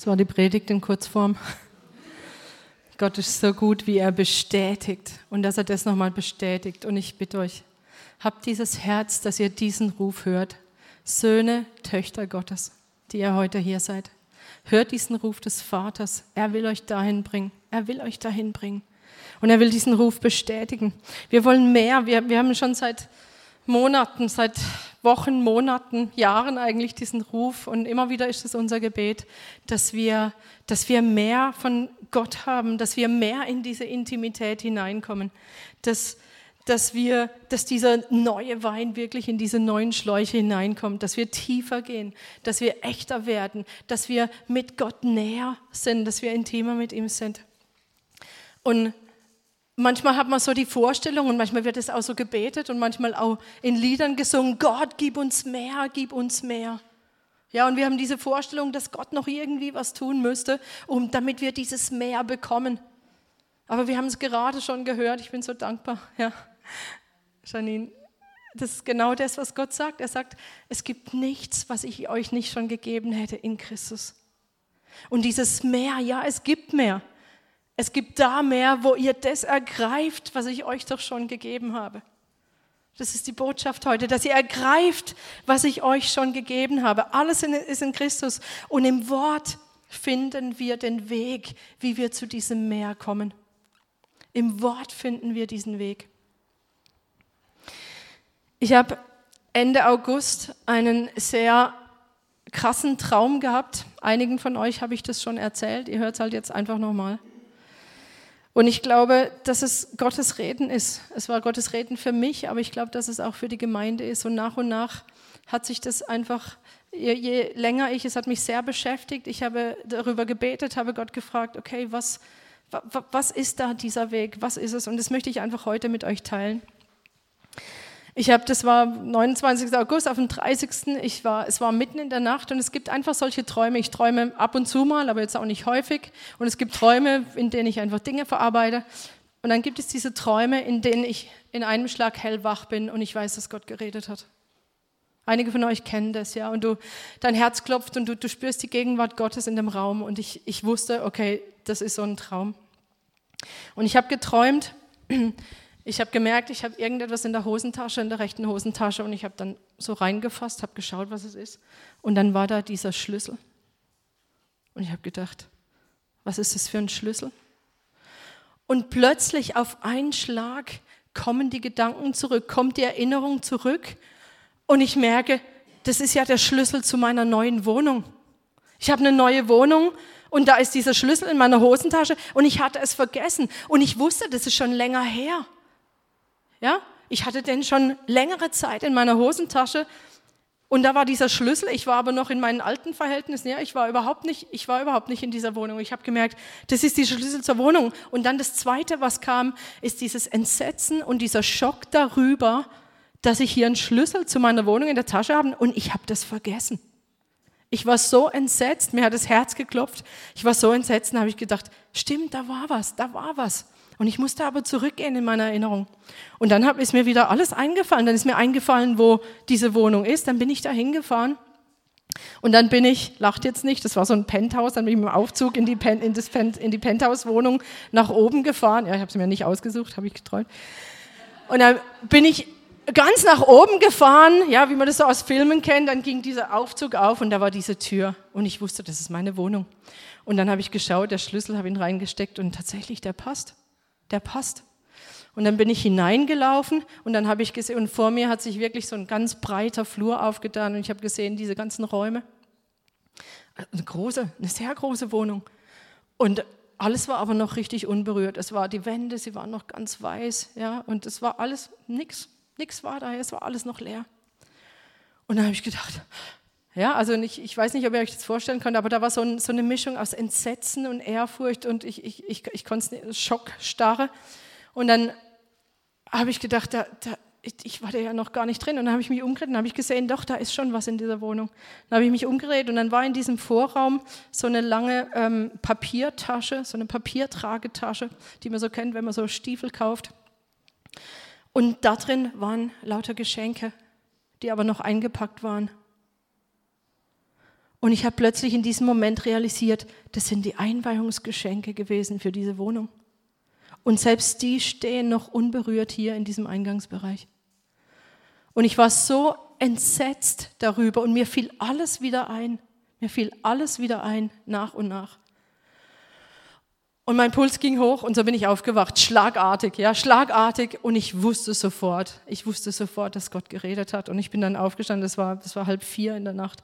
[0.00, 1.36] Das war die Predigt in Kurzform.
[2.96, 6.86] Gott ist so gut, wie er bestätigt und dass er das nochmal bestätigt.
[6.86, 7.64] Und ich bitte euch,
[8.18, 10.56] habt dieses Herz, dass ihr diesen Ruf hört.
[11.04, 12.72] Söhne, Töchter Gottes,
[13.12, 14.10] die ihr heute hier seid.
[14.64, 16.24] Hört diesen Ruf des Vaters.
[16.34, 17.52] Er will euch dahin bringen.
[17.70, 18.80] Er will euch dahin bringen.
[19.42, 20.94] Und er will diesen Ruf bestätigen.
[21.28, 22.06] Wir wollen mehr.
[22.06, 23.10] Wir, wir haben schon seit
[23.66, 24.54] Monaten, seit
[25.02, 29.26] Wochen, Monaten, Jahren eigentlich diesen Ruf und immer wieder ist es unser Gebet,
[29.66, 30.32] dass wir,
[30.66, 35.30] dass wir mehr von Gott haben, dass wir mehr in diese Intimität hineinkommen,
[35.82, 36.18] dass,
[36.66, 41.80] dass, wir, dass dieser neue Wein wirklich in diese neuen Schläuche hineinkommt, dass wir tiefer
[41.80, 46.92] gehen, dass wir echter werden, dass wir mit Gott näher sind, dass wir intimer mit
[46.92, 47.40] ihm sind.
[48.62, 48.92] Und
[49.80, 53.14] Manchmal hat man so die Vorstellung und manchmal wird es auch so gebetet und manchmal
[53.14, 56.80] auch in Liedern gesungen, Gott, gib uns mehr, gib uns mehr.
[57.50, 61.40] Ja, und wir haben diese Vorstellung, dass Gott noch irgendwie was tun müsste, um, damit
[61.40, 62.78] wir dieses Mehr bekommen.
[63.68, 65.98] Aber wir haben es gerade schon gehört, ich bin so dankbar.
[66.18, 66.30] Ja,
[67.44, 67.90] Janine,
[68.54, 70.02] das ist genau das, was Gott sagt.
[70.02, 70.36] Er sagt,
[70.68, 74.14] es gibt nichts, was ich euch nicht schon gegeben hätte in Christus.
[75.08, 77.00] Und dieses Mehr, ja, es gibt mehr.
[77.80, 82.02] Es gibt da mehr, wo ihr das ergreift, was ich euch doch schon gegeben habe.
[82.98, 87.14] Das ist die Botschaft heute, dass ihr ergreift, was ich euch schon gegeben habe.
[87.14, 88.40] Alles ist in Christus.
[88.68, 89.56] Und im Wort
[89.88, 93.32] finden wir den Weg, wie wir zu diesem Meer kommen.
[94.34, 96.10] Im Wort finden wir diesen Weg.
[98.58, 98.98] Ich habe
[99.54, 101.72] Ende August einen sehr
[102.52, 103.86] krassen Traum gehabt.
[104.02, 105.88] Einigen von euch habe ich das schon erzählt.
[105.88, 107.18] Ihr hört es halt jetzt einfach nochmal.
[108.60, 111.00] Und ich glaube, dass es Gottes Reden ist.
[111.16, 114.04] Es war Gottes Reden für mich, aber ich glaube, dass es auch für die Gemeinde
[114.04, 114.26] ist.
[114.26, 115.02] Und nach und nach
[115.46, 116.58] hat sich das einfach,
[116.92, 119.28] je, je länger ich, es hat mich sehr beschäftigt.
[119.28, 122.20] Ich habe darüber gebetet, habe Gott gefragt, okay, was,
[123.10, 124.36] was ist da dieser Weg?
[124.40, 124.86] Was ist es?
[124.86, 126.60] Und das möchte ich einfach heute mit euch teilen.
[128.14, 129.76] Ich habe, das war 29.
[129.76, 130.70] August, auf dem 30.
[131.02, 133.78] Ich war, es war mitten in der Nacht und es gibt einfach solche Träume.
[133.78, 136.12] Ich träume ab und zu mal, aber jetzt auch nicht häufig.
[136.38, 138.84] Und es gibt Träume, in denen ich einfach Dinge verarbeite.
[139.42, 143.00] Und dann gibt es diese Träume, in denen ich in einem Schlag hellwach bin und
[143.00, 144.26] ich weiß, dass Gott geredet hat.
[145.26, 146.50] Einige von euch kennen das, ja.
[146.50, 146.76] Und du,
[147.20, 150.02] dein Herz klopft und du, du spürst die Gegenwart Gottes in dem Raum.
[150.02, 152.54] Und ich, ich wusste, okay, das ist so ein Traum.
[153.74, 154.74] Und ich habe geträumt,
[155.84, 159.24] ich habe gemerkt, ich habe irgendetwas in der Hosentasche, in der rechten Hosentasche und ich
[159.24, 161.58] habe dann so reingefasst, habe geschaut, was es ist.
[162.02, 163.38] Und dann war da dieser Schlüssel.
[164.74, 165.48] Und ich habe gedacht,
[166.24, 167.32] was ist das für ein Schlüssel?
[168.66, 170.80] Und plötzlich auf einen Schlag
[171.14, 173.96] kommen die Gedanken zurück, kommt die Erinnerung zurück
[174.66, 175.40] und ich merke,
[175.82, 178.04] das ist ja der Schlüssel zu meiner neuen Wohnung.
[178.78, 179.92] Ich habe eine neue Wohnung
[180.28, 183.98] und da ist dieser Schlüssel in meiner Hosentasche und ich hatte es vergessen und ich
[183.98, 185.46] wusste, das ist schon länger her.
[186.60, 189.86] Ja, ich hatte den schon längere Zeit in meiner Hosentasche
[190.72, 191.68] und da war dieser Schlüssel.
[191.72, 193.48] Ich war aber noch in meinen alten Verhältnissen.
[193.48, 195.80] Ja, ich war überhaupt nicht, ich war überhaupt nicht in dieser Wohnung.
[195.80, 196.38] Ich habe gemerkt,
[196.68, 197.92] das ist dieser Schlüssel zur Wohnung.
[198.12, 202.66] Und dann das Zweite, was kam, ist dieses Entsetzen und dieser Schock darüber,
[203.20, 206.04] dass ich hier einen Schlüssel zu meiner Wohnung in der Tasche habe und ich habe
[206.06, 206.78] das vergessen.
[207.68, 210.04] Ich war so entsetzt, mir hat das Herz geklopft.
[210.36, 213.66] Ich war so entsetzt, da habe ich gedacht, stimmt, da war was, da war was.
[214.00, 215.86] Und ich musste aber zurückgehen in meiner Erinnerung.
[216.38, 218.06] Und dann ist mir wieder alles eingefallen.
[218.06, 220.26] Dann ist mir eingefallen, wo diese Wohnung ist.
[220.26, 221.36] Dann bin ich da hingefahren.
[222.40, 224.98] Und dann bin ich, lacht jetzt nicht, das war so ein Penthouse, dann bin ich
[224.98, 227.62] mit dem Aufzug in die, Pen, in das Pen, in die Penthouse-Wohnung
[227.92, 228.86] nach oben gefahren.
[228.86, 230.48] Ja, ich habe sie mir nicht ausgesucht, habe ich geträumt.
[231.48, 231.76] Und dann
[232.08, 232.46] bin ich
[232.94, 235.90] ganz nach oben gefahren, ja, wie man das so aus Filmen kennt.
[235.90, 238.16] Dann ging dieser Aufzug auf und da war diese Tür.
[238.32, 239.66] Und ich wusste, das ist meine Wohnung.
[240.24, 243.56] Und dann habe ich geschaut, der Schlüssel habe ihn reingesteckt und tatsächlich, der passt
[244.10, 244.64] der passt.
[245.34, 248.58] Und dann bin ich hineingelaufen und dann habe ich gesehen, und vor mir hat sich
[248.58, 252.22] wirklich so ein ganz breiter Flur aufgetan und ich habe gesehen, diese ganzen Räume.
[253.72, 255.42] Eine große, eine sehr große Wohnung.
[256.16, 256.44] Und
[256.78, 258.38] alles war aber noch richtig unberührt.
[258.38, 262.28] Es war die Wände, sie waren noch ganz weiß, ja, und es war alles, nichts,
[262.56, 264.06] nichts war da, es war alles noch leer.
[265.26, 266.00] Und dann habe ich gedacht,
[266.74, 269.10] ja, also nicht, ich weiß nicht, ob ihr euch das vorstellen könnt, aber da war
[269.10, 272.96] so, ein, so eine Mischung aus Entsetzen und Ehrfurcht und ich, ich, ich, ich konnte
[272.96, 274.08] es Schockstarre.
[274.72, 275.12] Und dann
[276.10, 277.10] habe ich gedacht, da, da,
[277.42, 278.78] ich war da ja noch gar nicht drin.
[278.78, 280.86] Und dann habe ich mich umgedreht und habe ich gesehen, doch, da ist schon was
[280.86, 281.50] in dieser Wohnung.
[281.88, 285.50] Dann habe ich mich umgedreht und dann war in diesem Vorraum so eine lange ähm,
[285.62, 288.10] Papiertasche, so eine Papiertragetasche,
[288.42, 290.12] die man so kennt, wenn man so Stiefel kauft.
[291.52, 293.72] Und da drin waren lauter Geschenke,
[294.42, 295.70] die aber noch eingepackt waren.
[297.80, 302.58] Und ich habe plötzlich in diesem Moment realisiert, das sind die Einweihungsgeschenke gewesen für diese
[302.58, 302.88] Wohnung.
[303.82, 307.26] Und selbst die stehen noch unberührt hier in diesem Eingangsbereich.
[308.52, 312.58] Und ich war so entsetzt darüber und mir fiel alles wieder ein.
[313.00, 315.18] Mir fiel alles wieder ein, nach und nach.
[317.06, 320.78] Und mein Puls ging hoch und so bin ich aufgewacht, schlagartig, ja, schlagartig.
[320.82, 324.08] Und ich wusste sofort, ich wusste sofort, dass Gott geredet hat.
[324.08, 326.62] Und ich bin dann aufgestanden, das war, das war halb vier in der Nacht.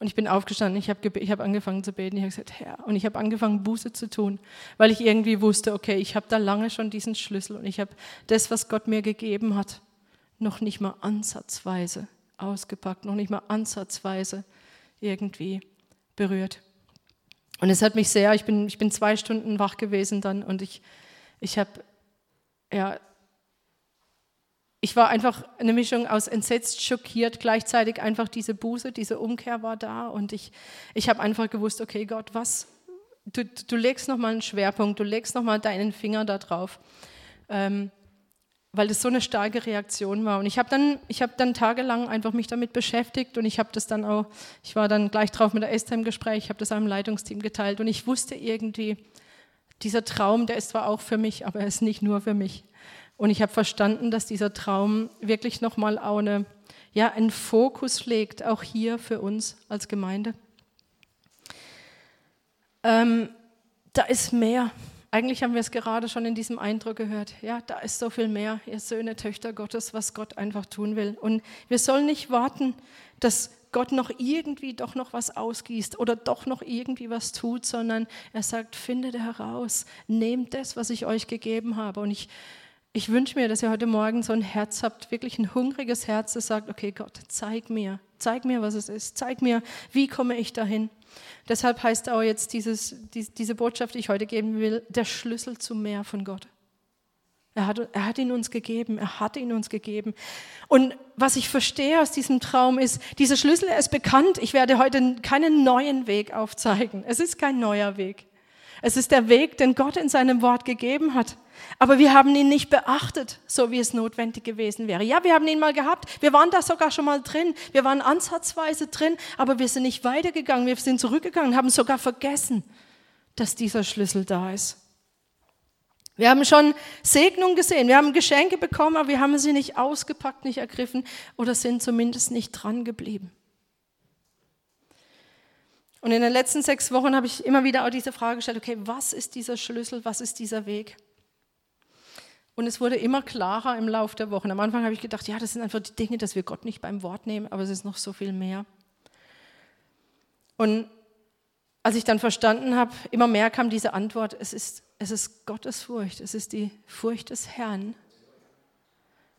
[0.00, 2.94] Und ich bin aufgestanden, ich habe hab angefangen zu beten, ich habe gesagt, Herr, und
[2.94, 4.38] ich habe angefangen, Buße zu tun,
[4.76, 7.90] weil ich irgendwie wusste, okay, ich habe da lange schon diesen Schlüssel und ich habe
[8.28, 9.80] das, was Gott mir gegeben hat,
[10.38, 12.06] noch nicht mal ansatzweise
[12.36, 14.44] ausgepackt, noch nicht mal ansatzweise
[15.00, 15.60] irgendwie
[16.14, 16.62] berührt.
[17.60, 20.62] Und es hat mich sehr, ich bin, ich bin zwei Stunden wach gewesen dann und
[20.62, 20.80] ich,
[21.40, 21.70] ich habe,
[22.72, 23.00] ja,
[24.80, 29.76] ich war einfach eine Mischung aus entsetzt, schockiert, gleichzeitig einfach diese Buße, diese Umkehr war
[29.76, 30.52] da und ich,
[30.94, 32.68] ich habe einfach gewusst, okay Gott, was,
[33.26, 36.78] du, du legst nochmal einen Schwerpunkt, du legst nochmal deinen Finger da drauf.
[37.48, 37.90] Ähm,
[38.72, 40.38] weil das so eine starke Reaktion war.
[40.38, 43.86] Und ich habe dann, habe dann tagelang einfach mich damit beschäftigt und ich habe das
[43.86, 44.26] dann auch,
[44.62, 47.40] ich war dann gleich drauf mit der Esther im Gespräch, ich habe das einem Leitungsteam
[47.40, 48.96] geteilt und ich wusste irgendwie,
[49.82, 52.64] dieser Traum, der ist zwar auch für mich, aber er ist nicht nur für mich.
[53.18, 56.46] Und ich habe verstanden, dass dieser Traum wirklich nochmal auch eine,
[56.94, 60.34] ja, einen Fokus legt, auch hier für uns als Gemeinde.
[62.84, 63.28] Ähm,
[63.92, 64.70] da ist mehr.
[65.10, 67.34] Eigentlich haben wir es gerade schon in diesem Eindruck gehört.
[67.42, 71.18] Ja, da ist so viel mehr, ihr Söhne, Töchter Gottes, was Gott einfach tun will.
[71.20, 72.74] Und wir sollen nicht warten,
[73.18, 78.06] dass Gott noch irgendwie doch noch was ausgießt oder doch noch irgendwie was tut, sondern
[78.32, 81.98] er sagt, findet heraus, nehmt das, was ich euch gegeben habe.
[81.98, 82.28] Und ich,
[82.98, 86.32] ich wünsche mir, dass ihr heute Morgen so ein Herz habt, wirklich ein hungriges Herz,
[86.32, 89.62] das sagt, okay Gott, zeig mir, zeig mir, was es ist, zeig mir,
[89.92, 90.90] wie komme ich dahin.
[91.48, 95.58] Deshalb heißt auch jetzt dieses, die, diese Botschaft, die ich heute geben will, der Schlüssel
[95.58, 96.48] zu mehr von Gott.
[97.54, 100.12] Er hat, er hat ihn uns gegeben, er hat ihn uns gegeben.
[100.66, 104.38] Und was ich verstehe aus diesem Traum ist, dieser Schlüssel ist bekannt.
[104.38, 107.04] Ich werde heute keinen neuen Weg aufzeigen.
[107.06, 108.26] Es ist kein neuer Weg.
[108.82, 111.36] Es ist der Weg, den Gott in seinem Wort gegeben hat.
[111.78, 115.02] Aber wir haben ihn nicht beachtet, so wie es notwendig gewesen wäre.
[115.02, 116.22] Ja, wir haben ihn mal gehabt.
[116.22, 117.54] Wir waren da sogar schon mal drin.
[117.72, 120.66] Wir waren ansatzweise drin, aber wir sind nicht weitergegangen.
[120.66, 122.62] Wir sind zurückgegangen, haben sogar vergessen,
[123.34, 124.78] dass dieser Schlüssel da ist.
[126.18, 130.44] Wir haben schon Segnung gesehen, wir haben Geschenke bekommen, aber wir haben sie nicht ausgepackt,
[130.44, 131.04] nicht ergriffen
[131.36, 133.30] oder sind zumindest nicht dran geblieben.
[136.00, 138.76] Und in den letzten sechs Wochen habe ich immer wieder auch diese Frage gestellt, okay,
[138.80, 140.96] was ist dieser Schlüssel, was ist dieser Weg?
[142.54, 144.50] Und es wurde immer klarer im Laufe der Wochen.
[144.50, 146.80] Am Anfang habe ich gedacht, ja, das sind einfach die Dinge, dass wir Gott nicht
[146.80, 148.66] beim Wort nehmen, aber es ist noch so viel mehr.
[150.56, 150.88] Und
[151.84, 155.82] als ich dann verstanden habe, immer mehr kam diese Antwort, es ist, es ist Gottes
[155.82, 157.94] Furcht, es ist die Furcht des Herrn,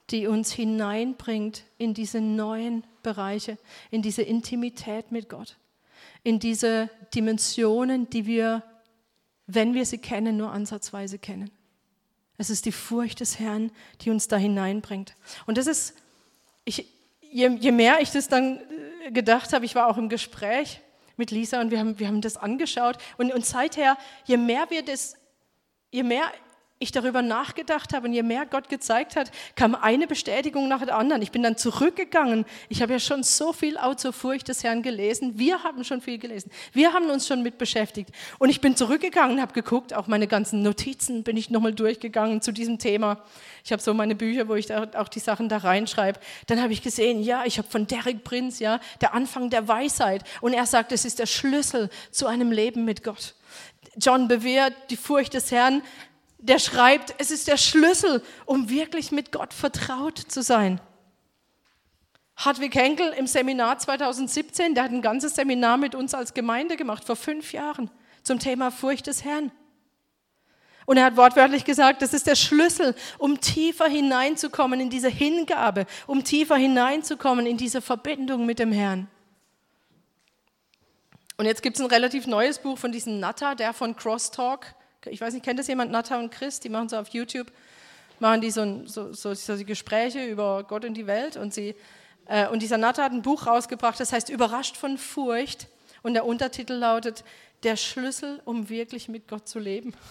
[0.10, 3.58] die uns hineinbringt in diese neuen Bereiche,
[3.92, 5.58] in diese Intimität mit Gott,
[6.24, 8.64] in diese Dimensionen, die wir,
[9.48, 11.52] wenn wir sie kennen, nur ansatzweise kennen.
[12.38, 13.72] Es ist die Furcht des Herrn,
[14.02, 15.16] die uns da hineinbringt.
[15.46, 15.94] Und das ist,
[16.64, 16.88] ich,
[17.22, 18.60] je, je mehr ich das dann
[19.06, 20.82] äh, gedacht habe, ich war auch im Gespräch
[21.18, 24.84] mit Lisa und wir haben, wir haben das angeschaut und, und seither, je mehr wir
[24.84, 25.16] das,
[25.92, 26.32] je mehr
[26.80, 30.96] ich darüber nachgedacht habe und je mehr Gott gezeigt hat, kam eine Bestätigung nach der
[30.96, 31.22] anderen.
[31.22, 32.46] Ich bin dann zurückgegangen.
[32.70, 35.38] Ich habe ja schon so viel auch zur Furcht des Herrn gelesen.
[35.38, 36.50] Wir haben schon viel gelesen.
[36.72, 38.12] Wir haben uns schon mit beschäftigt.
[38.38, 42.42] Und ich bin zurückgegangen und habe geguckt, auch meine ganzen Notizen bin ich nochmal durchgegangen
[42.42, 43.24] zu diesem Thema.
[43.66, 46.20] Ich habe so meine Bücher, wo ich auch die Sachen da reinschreibe.
[46.48, 50.24] Dann habe ich gesehen, ja, ich habe von Derek Prinz, ja, der Anfang der Weisheit.
[50.40, 53.36] Und er sagt, es ist der Schlüssel zu einem Leben mit Gott.
[53.98, 55.82] John Bevere, die Furcht des Herrn,
[56.40, 60.82] der schreibt, es ist der Schlüssel, um wirklich mit Gott vertraut zu sein.
[62.38, 67.04] Hartwig Henkel im Seminar 2017, der hat ein ganzes Seminar mit uns als Gemeinde gemacht,
[67.04, 67.92] vor fünf Jahren,
[68.24, 69.52] zum Thema Furcht des Herrn.
[70.86, 75.86] Und er hat wortwörtlich gesagt, das ist der Schlüssel, um tiefer hineinzukommen in diese Hingabe,
[76.08, 79.08] um tiefer hineinzukommen in diese Verbindung mit dem Herrn.
[81.38, 84.74] Und jetzt gibt es ein relativ neues Buch von diesem Natter, der von Crosstalk
[85.06, 87.52] ich weiß nicht, kennt das jemand, Nata und Chris, die machen so auf YouTube,
[88.20, 91.76] machen die so, so, so, so Gespräche über Gott und die Welt und sie,
[92.26, 95.68] äh, und dieser Nata hat ein Buch rausgebracht, das heißt Überrascht von Furcht
[96.04, 97.24] und der Untertitel lautet
[97.64, 99.94] Der Schlüssel, um wirklich mit Gott zu leben.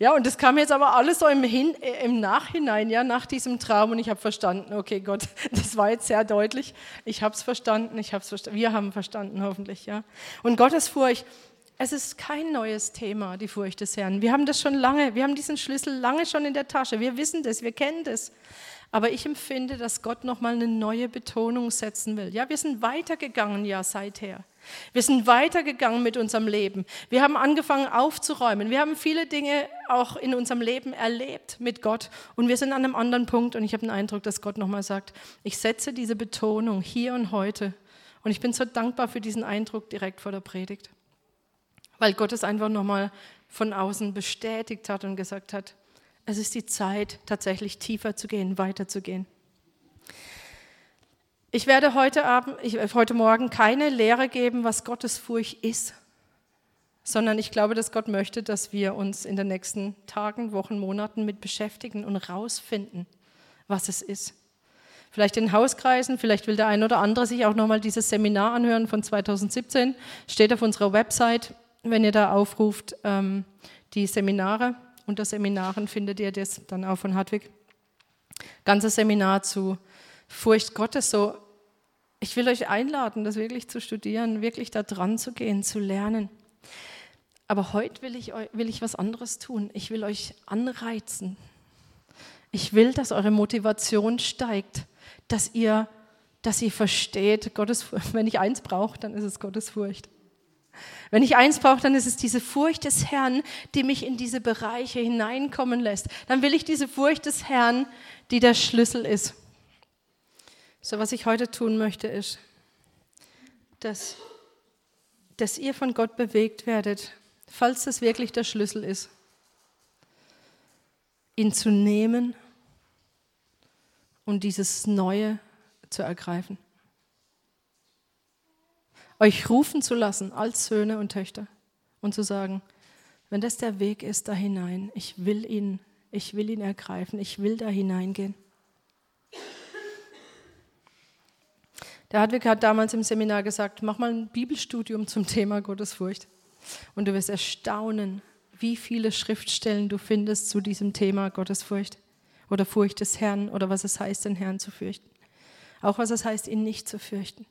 [0.00, 3.26] Ja, und das kam jetzt aber alles so im, Hin äh, im Nachhinein, ja, nach
[3.26, 3.90] diesem Traum.
[3.90, 6.72] Und ich habe verstanden, okay, Gott, das war jetzt sehr deutlich.
[7.04, 8.56] Ich habe es verstanden, ich habe es verstanden.
[8.56, 10.04] Wir haben verstanden, hoffentlich, ja.
[10.44, 11.26] Und Gottesfurcht,
[11.80, 14.20] es ist kein neues Thema, die Furcht des Herrn.
[14.20, 16.98] Wir haben das schon lange, wir haben diesen Schlüssel lange schon in der Tasche.
[16.98, 18.32] Wir wissen das, wir kennen das.
[18.90, 22.34] Aber ich empfinde, dass Gott nochmal eine neue Betonung setzen will.
[22.34, 24.44] Ja, wir sind weitergegangen ja seither.
[24.92, 26.84] Wir sind weitergegangen mit unserem Leben.
[27.10, 28.70] Wir haben angefangen aufzuräumen.
[28.70, 32.10] Wir haben viele Dinge auch in unserem Leben erlebt mit Gott.
[32.34, 33.54] Und wir sind an einem anderen Punkt.
[33.54, 35.12] Und ich habe den Eindruck, dass Gott nochmal sagt,
[35.44, 37.74] ich setze diese Betonung hier und heute.
[38.24, 40.90] Und ich bin so dankbar für diesen Eindruck direkt vor der Predigt.
[41.98, 43.10] Weil Gott es einfach nochmal
[43.48, 45.74] von außen bestätigt hat und gesagt hat,
[46.26, 49.26] es ist die Zeit, tatsächlich tiefer zu gehen, weiterzugehen.
[51.50, 55.94] Ich werde heute, Abend, ich, heute Morgen keine Lehre geben, was Gottesfurcht ist,
[57.02, 61.24] sondern ich glaube, dass Gott möchte, dass wir uns in den nächsten Tagen, Wochen, Monaten
[61.24, 63.06] mit beschäftigen und rausfinden,
[63.66, 64.34] was es ist.
[65.10, 68.86] Vielleicht in Hauskreisen, vielleicht will der ein oder andere sich auch nochmal dieses Seminar anhören
[68.86, 69.94] von 2017.
[70.26, 73.44] Steht auf unserer Website, wenn ihr da aufruft, ähm,
[73.94, 74.74] die Seminare.
[75.06, 77.50] Unter Seminaren findet ihr das dann auch von Hartwig.
[78.64, 79.78] Ganzes Seminar zu
[80.28, 81.38] Furcht Gottes so,
[82.20, 86.28] ich will euch einladen, das wirklich zu studieren, wirklich da dran zu gehen, zu lernen.
[87.46, 89.70] Aber heute will ich, will ich was anderes tun.
[89.72, 91.36] Ich will euch anreizen.
[92.50, 94.82] Ich will, dass eure Motivation steigt,
[95.28, 95.88] dass ihr,
[96.42, 100.08] dass ihr versteht, Gottes, wenn ich eins brauche, dann ist es Gottes Furcht.
[101.10, 103.42] Wenn ich eins brauche, dann ist es diese Furcht des Herrn,
[103.74, 106.08] die mich in diese Bereiche hineinkommen lässt.
[106.26, 107.86] Dann will ich diese Furcht des Herrn,
[108.30, 109.34] die der Schlüssel ist.
[110.80, 112.38] So, was ich heute tun möchte, ist,
[113.80, 114.16] dass,
[115.36, 117.12] dass ihr von Gott bewegt werdet,
[117.46, 119.10] falls das wirklich der Schlüssel ist,
[121.36, 122.34] ihn zu nehmen
[124.24, 125.38] und dieses Neue
[125.90, 126.58] zu ergreifen.
[129.20, 131.46] Euch rufen zu lassen als Söhne und Töchter
[132.00, 132.62] und zu sagen,
[133.30, 137.40] wenn das der Weg ist da hinein, ich will ihn, ich will ihn ergreifen, ich
[137.40, 138.34] will da hineingehen.
[142.10, 146.26] Der Hartwig hat damals im Seminar gesagt, mach mal ein Bibelstudium zum Thema Gottesfurcht.
[146.94, 148.22] Und du wirst erstaunen,
[148.58, 151.98] wie viele Schriftstellen du findest zu diesem Thema Gottesfurcht
[152.50, 155.08] oder Furcht des Herrn oder was es heißt, den Herrn zu fürchten.
[155.82, 157.46] Auch was es heißt, ihn nicht zu fürchten.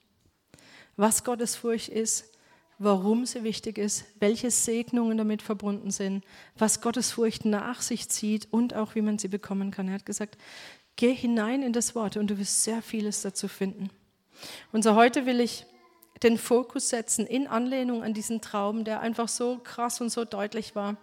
[0.98, 2.32] Was Gottesfurcht ist,
[2.80, 6.24] warum sie wichtig ist, welche Segnungen damit verbunden sind,
[6.58, 9.88] was Gottesfurcht nach sich zieht und auch wie man sie bekommen kann.
[9.88, 10.38] Er hat gesagt,
[10.96, 13.90] geh hinein in das Wort und du wirst sehr vieles dazu finden.
[14.72, 15.66] Und so heute will ich
[16.24, 20.76] den Fokus setzen in Anlehnung an diesen Traum, der einfach so krass und so deutlich
[20.76, 20.98] war.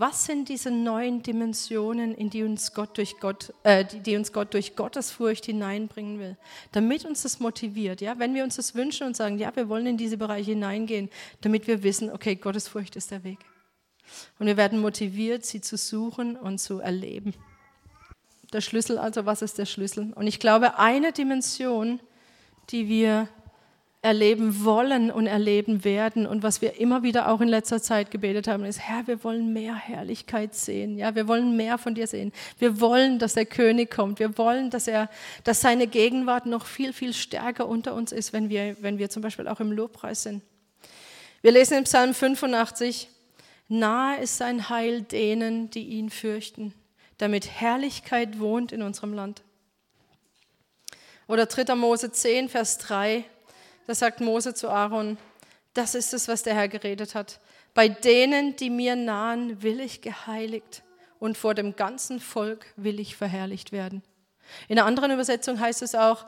[0.00, 4.32] Was sind diese neuen Dimensionen, in die uns Gott durch Gott, äh, die, die, uns
[4.32, 6.36] Gott durch Gottesfurcht hineinbringen will,
[6.70, 9.86] damit uns das motiviert, ja, wenn wir uns das wünschen und sagen, ja, wir wollen
[9.86, 13.40] in diese Bereiche hineingehen, damit wir wissen, okay, Gottesfurcht ist der Weg.
[14.38, 17.34] Und wir werden motiviert, sie zu suchen und zu erleben.
[18.52, 20.12] Der Schlüssel also, was ist der Schlüssel?
[20.14, 21.98] Und ich glaube, eine Dimension,
[22.70, 23.28] die wir
[24.00, 26.26] erleben wollen und erleben werden.
[26.26, 29.52] Und was wir immer wieder auch in letzter Zeit gebetet haben, ist, Herr, wir wollen
[29.52, 30.96] mehr Herrlichkeit sehen.
[30.96, 32.32] Ja, wir wollen mehr von dir sehen.
[32.58, 34.20] Wir wollen, dass der König kommt.
[34.20, 35.10] Wir wollen, dass er,
[35.42, 39.22] dass seine Gegenwart noch viel, viel stärker unter uns ist, wenn wir, wenn wir zum
[39.22, 40.42] Beispiel auch im Lobpreis sind.
[41.42, 43.08] Wir lesen im Psalm 85,
[43.68, 46.72] nahe ist sein Heil denen, die ihn fürchten,
[47.18, 49.42] damit Herrlichkeit wohnt in unserem Land.
[51.26, 51.74] Oder 3.
[51.74, 53.24] Mose 10, Vers 3,
[53.88, 55.16] da sagt Mose zu Aaron,
[55.72, 57.40] das ist es, was der Herr geredet hat.
[57.72, 60.82] Bei denen, die mir nahen, will ich geheiligt
[61.18, 64.02] und vor dem ganzen Volk will ich verherrlicht werden.
[64.68, 66.26] In einer anderen Übersetzung heißt es auch,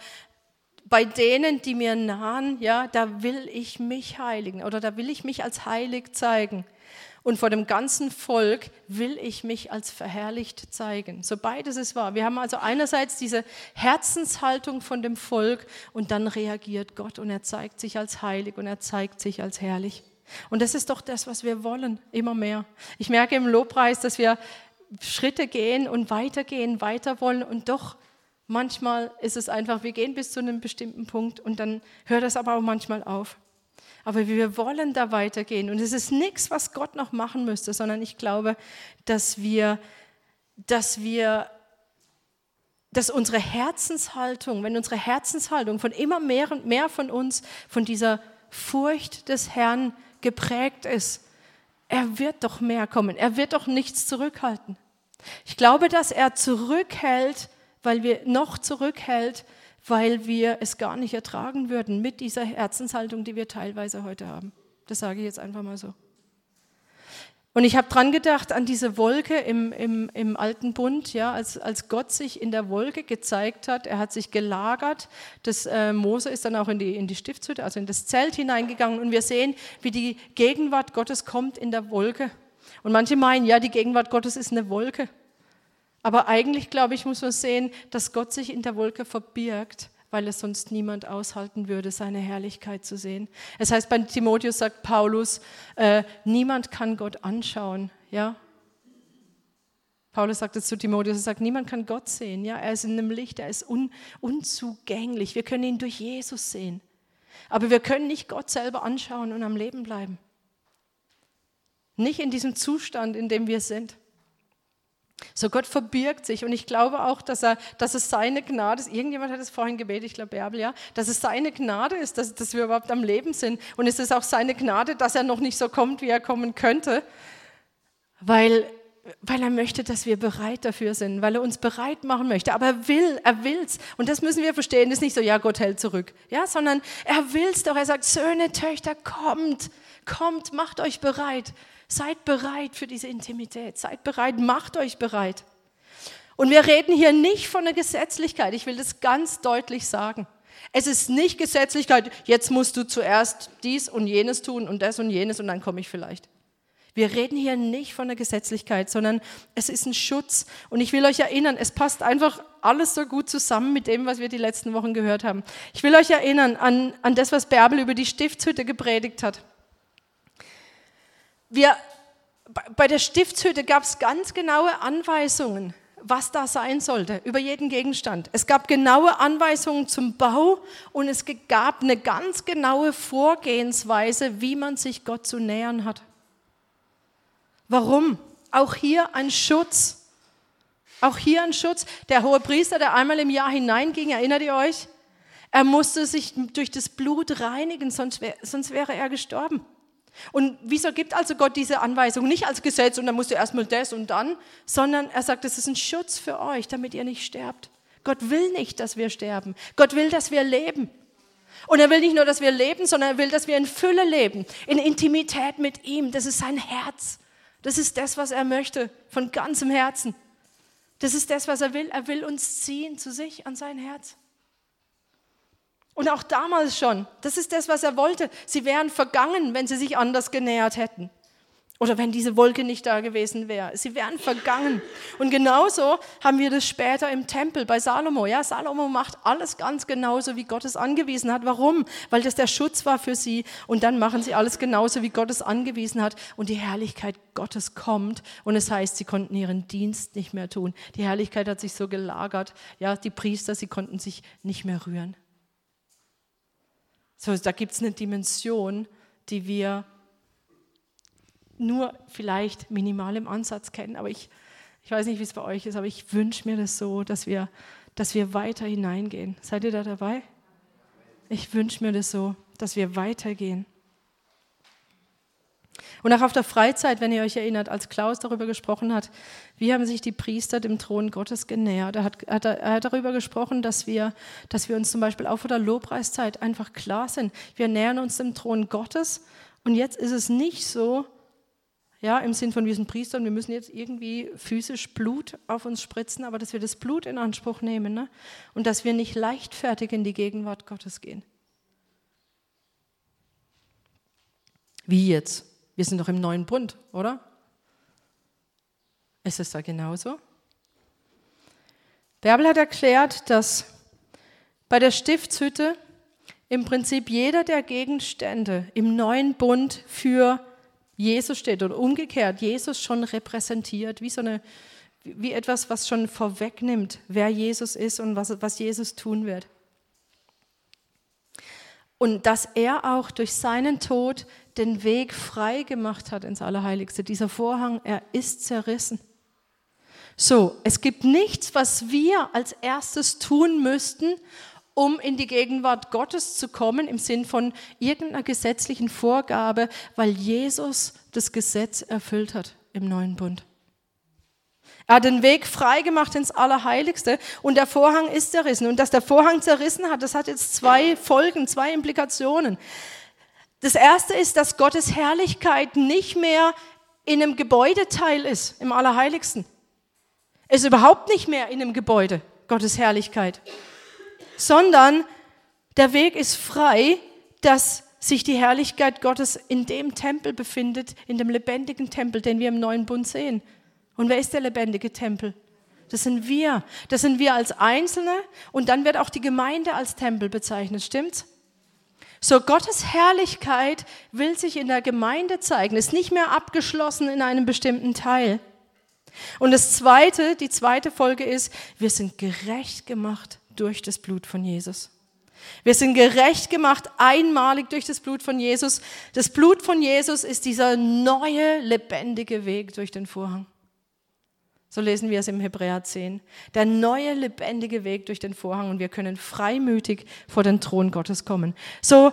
[0.87, 5.23] bei denen, die mir nahen, ja, da will ich mich heiligen oder da will ich
[5.23, 6.65] mich als heilig zeigen
[7.23, 11.23] und vor dem ganzen Volk will ich mich als verherrlicht zeigen.
[11.23, 12.15] So beides ist wahr.
[12.15, 17.43] Wir haben also einerseits diese Herzenshaltung von dem Volk und dann reagiert Gott und er
[17.43, 20.03] zeigt sich als heilig und er zeigt sich als herrlich.
[20.49, 22.65] Und das ist doch das, was wir wollen, immer mehr.
[22.99, 24.39] Ich merke im Lobpreis, dass wir
[25.01, 27.97] Schritte gehen und weitergehen, weiter wollen und doch
[28.47, 32.37] manchmal ist es einfach, wir gehen bis zu einem bestimmten Punkt und dann hört das
[32.37, 33.39] aber auch manchmal auf.
[34.05, 35.71] Aber wir wollen da weitergehen.
[35.71, 38.57] Und es ist nichts, was Gott noch machen müsste, sondern ich glaube,
[39.05, 39.79] dass wir,
[40.57, 41.51] dass wir,
[42.93, 48.21] dass unsere Herzenshaltung, wenn unsere Herzenshaltung von immer mehr und mehr von uns, von dieser
[48.51, 51.25] Furcht des Herrn geprägt ist,
[51.89, 53.17] er wird doch mehr kommen.
[53.17, 54.77] Er wird doch nichts zurückhalten.
[55.45, 57.49] Ich glaube, dass er zurückhält,
[57.83, 59.45] weil wir noch zurückhält,
[59.87, 64.53] weil wir es gar nicht ertragen würden mit dieser Herzenshaltung, die wir teilweise heute haben.
[64.87, 65.95] Das sage ich jetzt einfach mal so.
[67.53, 71.59] Und ich habe dran gedacht an diese Wolke im, im, im alten Bund, ja, als,
[71.59, 73.89] als Gott sich in der Wolke gezeigt hat.
[73.89, 75.09] Er hat sich gelagert.
[75.43, 78.37] Das, äh, Mose ist dann auch in die, in die Stiftshütte, also in das Zelt
[78.37, 79.01] hineingegangen.
[79.01, 82.31] Und wir sehen, wie die Gegenwart Gottes kommt in der Wolke.
[82.85, 85.09] Und manche meinen, ja, die Gegenwart Gottes ist eine Wolke.
[86.03, 90.27] Aber eigentlich, glaube ich, muss man sehen, dass Gott sich in der Wolke verbirgt, weil
[90.27, 93.29] es sonst niemand aushalten würde, seine Herrlichkeit zu sehen.
[93.59, 95.41] Es heißt, bei Timotheus sagt Paulus,
[95.77, 97.91] äh, niemand kann Gott anschauen.
[98.11, 98.37] Ja?
[100.13, 102.45] Paulus sagt es zu Timotheus, er sagt, niemand kann Gott sehen.
[102.45, 102.57] Ja?
[102.57, 105.35] Er ist in einem Licht, er ist un, unzugänglich.
[105.35, 106.81] Wir können ihn durch Jesus sehen.
[107.49, 110.19] Aber wir können nicht Gott selber anschauen und am Leben bleiben.
[111.97, 113.97] Nicht in diesem Zustand, in dem wir sind.
[115.41, 118.93] So Gott verbirgt sich und ich glaube auch, dass, er, dass es seine Gnade ist.
[118.93, 122.35] Irgendjemand hat es vorhin gebetet, ich glaube Bärbel, ja, dass es seine Gnade ist, dass,
[122.35, 123.59] dass wir überhaupt am Leben sind.
[123.79, 126.55] Und es ist auch seine Gnade, dass er noch nicht so kommt, wie er kommen
[126.55, 127.03] könnte,
[128.21, 128.71] weil,
[129.23, 132.53] weil er möchte, dass wir bereit dafür sind, weil er uns bereit machen möchte.
[132.53, 133.79] Aber er will, er will's.
[133.97, 134.89] Und das müssen wir verstehen.
[134.89, 137.77] Es ist nicht so, ja, Gott hält zurück, ja, sondern er will's doch.
[137.77, 139.71] Er sagt, Söhne, Töchter, kommt,
[140.05, 141.55] kommt, macht euch bereit.
[141.93, 143.77] Seid bereit für diese Intimität.
[143.77, 145.45] Seid bereit, macht euch bereit.
[146.37, 148.55] Und wir reden hier nicht von der Gesetzlichkeit.
[148.55, 150.29] Ich will das ganz deutlich sagen.
[150.73, 155.11] Es ist nicht Gesetzlichkeit, jetzt musst du zuerst dies und jenes tun und das und
[155.11, 156.29] jenes und dann komme ich vielleicht.
[156.95, 159.21] Wir reden hier nicht von der Gesetzlichkeit, sondern
[159.57, 160.47] es ist ein Schutz.
[160.69, 164.19] Und ich will euch erinnern, es passt einfach alles so gut zusammen mit dem, was
[164.19, 165.43] wir die letzten Wochen gehört haben.
[165.75, 169.43] Ich will euch erinnern an, an das, was Bärbel über die Stiftshütte gepredigt hat
[171.51, 171.77] wir,
[172.77, 178.31] bei der Stiftshütte gab es ganz genaue Anweisungen, was da sein sollte, über jeden Gegenstand.
[178.33, 180.59] Es gab genaue Anweisungen zum Bau
[180.93, 186.03] und es gab eine ganz genaue Vorgehensweise, wie man sich Gott zu nähern hat.
[187.69, 188.19] Warum?
[188.51, 190.09] Auch hier ein Schutz.
[191.01, 191.87] Auch hier ein Schutz.
[192.09, 194.89] Der hohe Priester, der einmal im Jahr hineinging, erinnert ihr euch?
[195.51, 199.65] Er musste sich durch das Blut reinigen, sonst, wär, sonst wäre er gestorben.
[200.33, 203.67] Und wieso gibt also Gott diese Anweisung nicht als Gesetz und dann musst du erstmal
[203.67, 207.25] das und dann, sondern er sagt, es ist ein Schutz für euch, damit ihr nicht
[207.25, 207.71] sterbt.
[208.05, 209.55] Gott will nicht, dass wir sterben.
[209.77, 210.91] Gott will, dass wir leben.
[211.67, 214.05] Und er will nicht nur, dass wir leben, sondern er will, dass wir in Fülle
[214.09, 216.11] leben, in Intimität mit ihm.
[216.11, 217.19] Das ist sein Herz.
[217.63, 220.15] Das ist das, was er möchte, von ganzem Herzen.
[221.01, 221.89] Das ist das, was er will.
[221.91, 224.17] Er will uns ziehen zu sich an sein Herz.
[226.01, 228.31] Und auch damals schon, das ist das, was er wollte.
[228.47, 231.11] Sie wären vergangen, wenn sie sich anders genähert hätten.
[231.79, 233.77] Oder wenn diese Wolke nicht da gewesen wäre.
[233.77, 234.81] Sie wären vergangen.
[235.19, 238.25] Und genauso haben wir das später im Tempel bei Salomo.
[238.25, 241.45] Ja, Salomo macht alles ganz genauso, wie Gott es angewiesen hat.
[241.45, 241.85] Warum?
[242.09, 243.45] Weil das der Schutz war für sie.
[243.67, 246.17] Und dann machen sie alles genauso, wie Gott es angewiesen hat.
[246.37, 248.23] Und die Herrlichkeit Gottes kommt.
[248.45, 250.73] Und es heißt, sie konnten ihren Dienst nicht mehr tun.
[250.95, 252.55] Die Herrlichkeit hat sich so gelagert.
[252.79, 255.15] Ja, die Priester, sie konnten sich nicht mehr rühren.
[257.23, 258.89] So, da gibt es eine Dimension,
[259.29, 259.85] die wir
[261.59, 263.97] nur vielleicht minimal im Ansatz kennen.
[263.97, 264.31] Aber ich,
[264.83, 267.27] ich weiß nicht, wie es bei euch ist, aber ich wünsche mir das so, dass
[267.27, 267.51] wir,
[267.95, 269.37] dass wir weiter hineingehen.
[269.43, 270.23] Seid ihr da dabei?
[271.29, 273.67] Ich wünsche mir das so, dass wir weitergehen.
[276.03, 279.11] Und auch auf der Freizeit, wenn ihr euch erinnert, als Klaus darüber gesprochen hat,
[279.57, 281.97] wie haben sich die Priester dem Thron Gottes genähert.
[281.97, 284.15] Er hat, er hat darüber gesprochen, dass wir,
[284.49, 287.33] dass wir uns zum Beispiel auch vor der Lobpreiszeit einfach klar sind.
[287.57, 289.25] Wir nähern uns dem Thron Gottes
[289.65, 291.07] und jetzt ist es nicht so,
[292.01, 295.67] ja, im Sinn von wir sind Priester und wir müssen jetzt irgendwie physisch Blut auf
[295.67, 298.09] uns spritzen, aber dass wir das Blut in Anspruch nehmen ne?
[298.55, 301.23] und dass wir nicht leichtfertig in die Gegenwart Gottes gehen.
[304.87, 305.50] Wie jetzt?
[305.81, 307.21] Wir sind doch im neuen Bund, oder?
[309.25, 310.19] Ist es da genauso?
[312.21, 313.65] Bärbel hat erklärt, dass
[314.69, 315.79] bei der Stiftshütte
[316.51, 320.45] im Prinzip jeder der Gegenstände im neuen Bund für
[320.99, 324.43] Jesus steht oder umgekehrt Jesus schon repräsentiert, wie so eine
[325.03, 329.47] wie etwas, was schon vorwegnimmt, wer Jesus ist und was, was Jesus tun wird.
[332.03, 334.25] Und dass er auch durch seinen Tod
[334.57, 337.05] den Weg frei gemacht hat ins Allerheiligste.
[337.05, 338.99] Dieser Vorhang, er ist zerrissen.
[340.17, 344.15] So, es gibt nichts, was wir als erstes tun müssten,
[344.73, 350.95] um in die Gegenwart Gottes zu kommen, im Sinn von irgendeiner gesetzlichen Vorgabe, weil Jesus
[351.13, 353.45] das Gesetz erfüllt hat im neuen Bund.
[354.87, 358.67] Er hat den Weg freigemacht ins Allerheiligste und der Vorhang ist zerrissen.
[358.67, 362.59] Und dass der Vorhang zerrissen hat, das hat jetzt zwei Folgen, zwei Implikationen.
[363.61, 366.55] Das erste ist, dass Gottes Herrlichkeit nicht mehr
[367.05, 369.45] in einem Gebäudeteil ist, im Allerheiligsten.
[370.49, 373.41] Es ist überhaupt nicht mehr in einem Gebäude, Gottes Herrlichkeit,
[374.37, 375.05] sondern
[375.77, 376.99] der Weg ist frei,
[377.43, 382.49] dass sich die Herrlichkeit Gottes in dem Tempel befindet, in dem lebendigen Tempel, den wir
[382.49, 383.43] im neuen Bund sehen.
[384.01, 385.35] Und wer ist der lebendige Tempel?
[385.91, 386.65] Das sind wir.
[386.89, 388.15] Das sind wir als Einzelne
[388.51, 391.27] und dann wird auch die Gemeinde als Tempel bezeichnet, stimmt's?
[392.19, 397.45] So, Gottes Herrlichkeit will sich in der Gemeinde zeigen, ist nicht mehr abgeschlossen in einem
[397.45, 398.41] bestimmten Teil.
[399.39, 404.47] Und das zweite, die zweite Folge ist, wir sind gerecht gemacht durch das Blut von
[404.47, 404.89] Jesus.
[405.63, 408.81] Wir sind gerecht gemacht einmalig durch das Blut von Jesus.
[409.13, 413.45] Das Blut von Jesus ist dieser neue, lebendige Weg durch den Vorhang.
[414.73, 416.21] So lesen wir es im Hebräer 10.
[416.55, 421.25] Der neue, lebendige Weg durch den Vorhang und wir können freimütig vor den Thron Gottes
[421.25, 421.55] kommen.
[421.83, 422.13] So,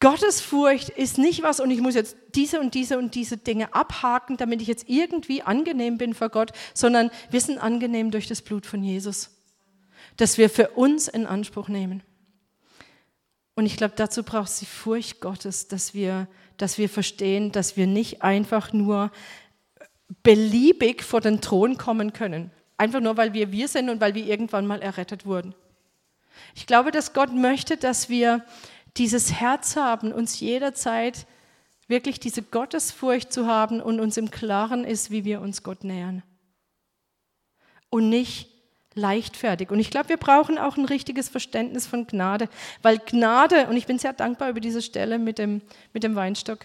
[0.00, 4.38] Gottesfurcht ist nicht was und ich muss jetzt diese und diese und diese Dinge abhaken,
[4.38, 8.66] damit ich jetzt irgendwie angenehm bin vor Gott, sondern wir sind angenehm durch das Blut
[8.66, 9.30] von Jesus,
[10.16, 12.02] das wir für uns in Anspruch nehmen.
[13.54, 17.76] Und ich glaube, dazu braucht es die Furcht Gottes, dass wir, dass wir verstehen, dass
[17.76, 19.12] wir nicht einfach nur
[20.22, 22.50] beliebig vor den Thron kommen können.
[22.76, 25.54] Einfach nur, weil wir wir sind und weil wir irgendwann mal errettet wurden.
[26.54, 28.44] Ich glaube, dass Gott möchte, dass wir
[28.96, 31.26] dieses Herz haben, uns jederzeit
[31.86, 36.22] wirklich diese Gottesfurcht zu haben und uns im Klaren ist, wie wir uns Gott nähern.
[37.90, 38.48] Und nicht
[38.94, 39.70] leichtfertig.
[39.70, 42.48] Und ich glaube, wir brauchen auch ein richtiges Verständnis von Gnade,
[42.82, 46.60] weil Gnade, und ich bin sehr dankbar über diese Stelle mit dem, mit dem Weinstock,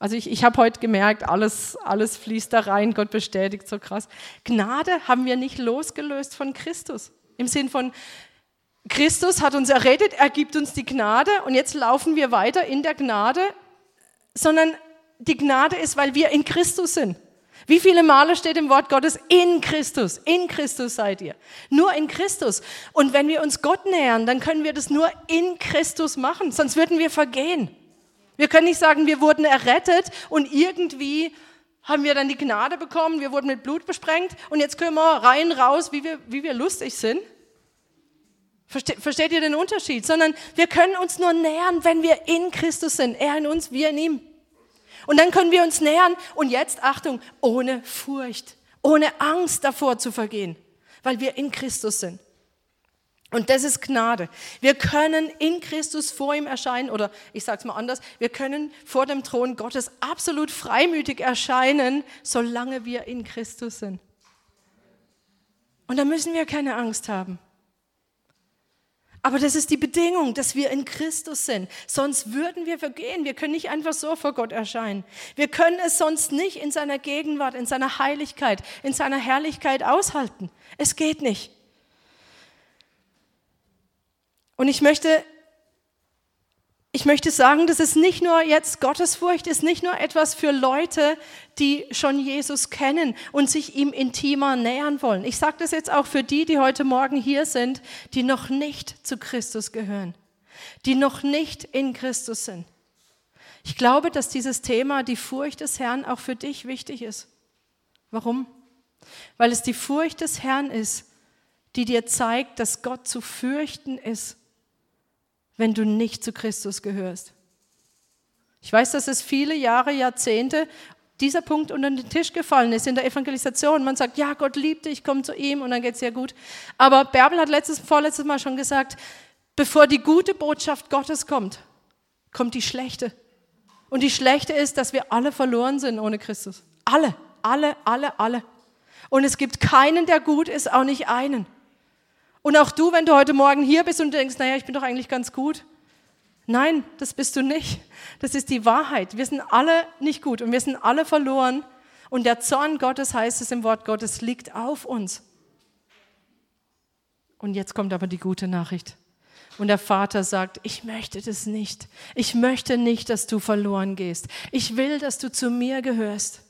[0.00, 4.08] also ich, ich habe heute gemerkt, alles, alles fließt da rein, Gott bestätigt so krass.
[4.44, 7.12] Gnade haben wir nicht losgelöst von Christus.
[7.36, 7.92] Im Sinn von,
[8.88, 12.82] Christus hat uns errettet, er gibt uns die Gnade und jetzt laufen wir weiter in
[12.82, 13.42] der Gnade,
[14.32, 14.72] sondern
[15.18, 17.16] die Gnade ist, weil wir in Christus sind.
[17.66, 21.36] Wie viele Male steht im Wort Gottes, in Christus, in Christus seid ihr.
[21.68, 22.62] Nur in Christus.
[22.94, 26.76] Und wenn wir uns Gott nähern, dann können wir das nur in Christus machen, sonst
[26.76, 27.76] würden wir vergehen.
[28.40, 31.34] Wir können nicht sagen, wir wurden errettet und irgendwie
[31.82, 35.02] haben wir dann die Gnade bekommen, wir wurden mit Blut besprengt und jetzt können wir
[35.02, 37.20] rein, raus, wie wir, wie wir lustig sind.
[38.66, 40.06] Versteht, versteht ihr den Unterschied?
[40.06, 43.14] Sondern wir können uns nur nähern, wenn wir in Christus sind.
[43.20, 44.20] Er in uns, wir in ihm.
[45.06, 50.12] Und dann können wir uns nähern und jetzt, Achtung, ohne Furcht, ohne Angst davor zu
[50.12, 50.56] vergehen,
[51.02, 52.18] weil wir in Christus sind.
[53.30, 54.28] Und das ist Gnade.
[54.60, 58.72] Wir können in Christus vor ihm erscheinen, oder ich sage es mal anders, wir können
[58.84, 64.00] vor dem Thron Gottes absolut freimütig erscheinen, solange wir in Christus sind.
[65.86, 67.38] Und da müssen wir keine Angst haben.
[69.22, 71.68] Aber das ist die Bedingung, dass wir in Christus sind.
[71.86, 73.24] Sonst würden wir vergehen.
[73.24, 75.04] Wir können nicht einfach so vor Gott erscheinen.
[75.36, 80.50] Wir können es sonst nicht in seiner Gegenwart, in seiner Heiligkeit, in seiner Herrlichkeit aushalten.
[80.78, 81.52] Es geht nicht.
[84.60, 85.24] Und ich möchte,
[86.92, 91.16] ich möchte sagen, dass es nicht nur jetzt Gottesfurcht ist, nicht nur etwas für Leute,
[91.58, 95.24] die schon Jesus kennen und sich ihm intimer nähern wollen.
[95.24, 97.80] Ich sage das jetzt auch für die, die heute Morgen hier sind,
[98.12, 100.14] die noch nicht zu Christus gehören,
[100.84, 102.66] die noch nicht in Christus sind.
[103.64, 107.28] Ich glaube, dass dieses Thema, die Furcht des Herrn, auch für dich wichtig ist.
[108.10, 108.46] Warum?
[109.38, 111.06] Weil es die Furcht des Herrn ist,
[111.76, 114.36] die dir zeigt, dass Gott zu fürchten ist
[115.60, 117.34] wenn du nicht zu Christus gehörst.
[118.62, 120.66] Ich weiß, dass es viele Jahre, Jahrzehnte
[121.20, 123.84] dieser Punkt unter den Tisch gefallen ist in der Evangelisation.
[123.84, 126.34] Man sagt, ja, Gott liebt dich, komm zu ihm und dann geht es dir gut.
[126.78, 128.96] Aber Bärbel hat letztes, vorletztes Mal schon gesagt,
[129.54, 131.60] bevor die gute Botschaft Gottes kommt,
[132.32, 133.12] kommt die schlechte.
[133.90, 136.62] Und die schlechte ist, dass wir alle verloren sind ohne Christus.
[136.86, 138.42] Alle, alle, alle, alle.
[139.10, 141.44] Und es gibt keinen, der gut ist, auch nicht einen.
[142.42, 144.82] Und auch du, wenn du heute Morgen hier bist und denkst, naja, ich bin doch
[144.82, 145.64] eigentlich ganz gut.
[146.46, 147.80] Nein, das bist du nicht.
[148.18, 149.16] Das ist die Wahrheit.
[149.16, 151.64] Wir sind alle nicht gut und wir sind alle verloren.
[152.08, 155.22] Und der Zorn Gottes, heißt es im Wort Gottes, liegt auf uns.
[157.38, 158.96] Und jetzt kommt aber die gute Nachricht.
[159.58, 161.88] Und der Vater sagt, ich möchte das nicht.
[162.14, 164.28] Ich möchte nicht, dass du verloren gehst.
[164.50, 166.42] Ich will, dass du zu mir gehörst.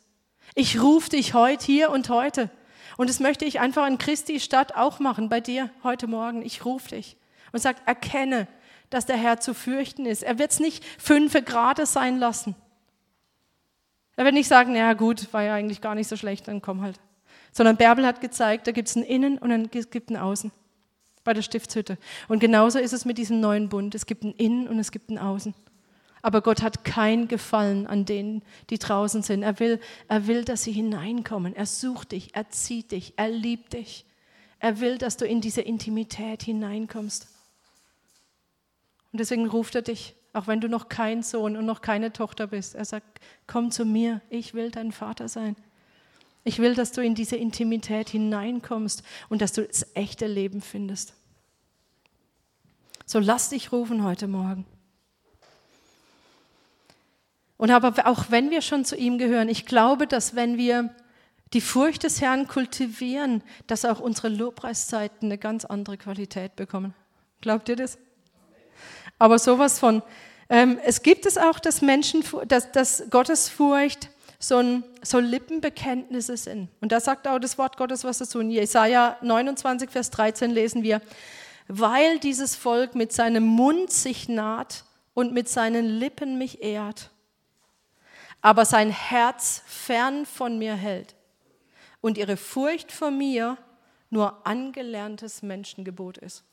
[0.54, 2.50] Ich rufe dich heute hier und heute.
[3.00, 6.42] Und das möchte ich einfach in Christi Stadt auch machen, bei dir heute Morgen.
[6.44, 7.16] Ich rufe dich
[7.50, 8.46] und sage, erkenne,
[8.90, 10.22] dass der Herr zu fürchten ist.
[10.22, 12.54] Er wird es nicht fünf Grade sein lassen.
[14.16, 16.82] Er wird nicht sagen, ja gut, war ja eigentlich gar nicht so schlecht, dann komm
[16.82, 17.00] halt.
[17.52, 20.52] Sondern Bärbel hat gezeigt, da gibt es ein Innen und dann gibt ein Außen
[21.24, 21.96] bei der Stiftshütte.
[22.28, 23.94] Und genauso ist es mit diesem neuen Bund.
[23.94, 25.54] Es gibt ein Innen und es gibt ein Außen.
[26.22, 29.42] Aber Gott hat kein Gefallen an denen, die draußen sind.
[29.42, 31.56] Er will, er will, dass sie hineinkommen.
[31.56, 34.04] Er sucht dich, er zieht dich, er liebt dich.
[34.58, 37.26] Er will, dass du in diese Intimität hineinkommst.
[39.12, 42.46] Und deswegen ruft er dich, auch wenn du noch kein Sohn und noch keine Tochter
[42.46, 42.74] bist.
[42.74, 45.56] Er sagt, komm zu mir, ich will dein Vater sein.
[46.44, 51.14] Ich will, dass du in diese Intimität hineinkommst und dass du das echte Leben findest.
[53.04, 54.66] So lass dich rufen heute Morgen.
[57.60, 60.94] Und aber auch wenn wir schon zu ihm gehören, ich glaube, dass wenn wir
[61.52, 66.94] die Furcht des Herrn kultivieren, dass auch unsere Lobpreiszeiten eine ganz andere Qualität bekommen.
[67.42, 67.98] Glaubt ihr das?
[69.18, 70.02] Aber sowas von.
[70.48, 76.70] Ähm, es gibt es auch, dass Menschen, dass, dass Gottesfurcht so, ein, so Lippenbekenntnisse sind.
[76.80, 78.40] Und da sagt auch das Wort Gottes was dazu.
[78.40, 81.02] In Jesaja 29, Vers 13 lesen wir,
[81.68, 87.10] weil dieses Volk mit seinem Mund sich naht und mit seinen Lippen mich ehrt,
[88.42, 91.14] aber sein Herz fern von mir hält
[92.00, 93.58] und ihre Furcht vor mir
[94.08, 96.44] nur angelerntes Menschengebot ist.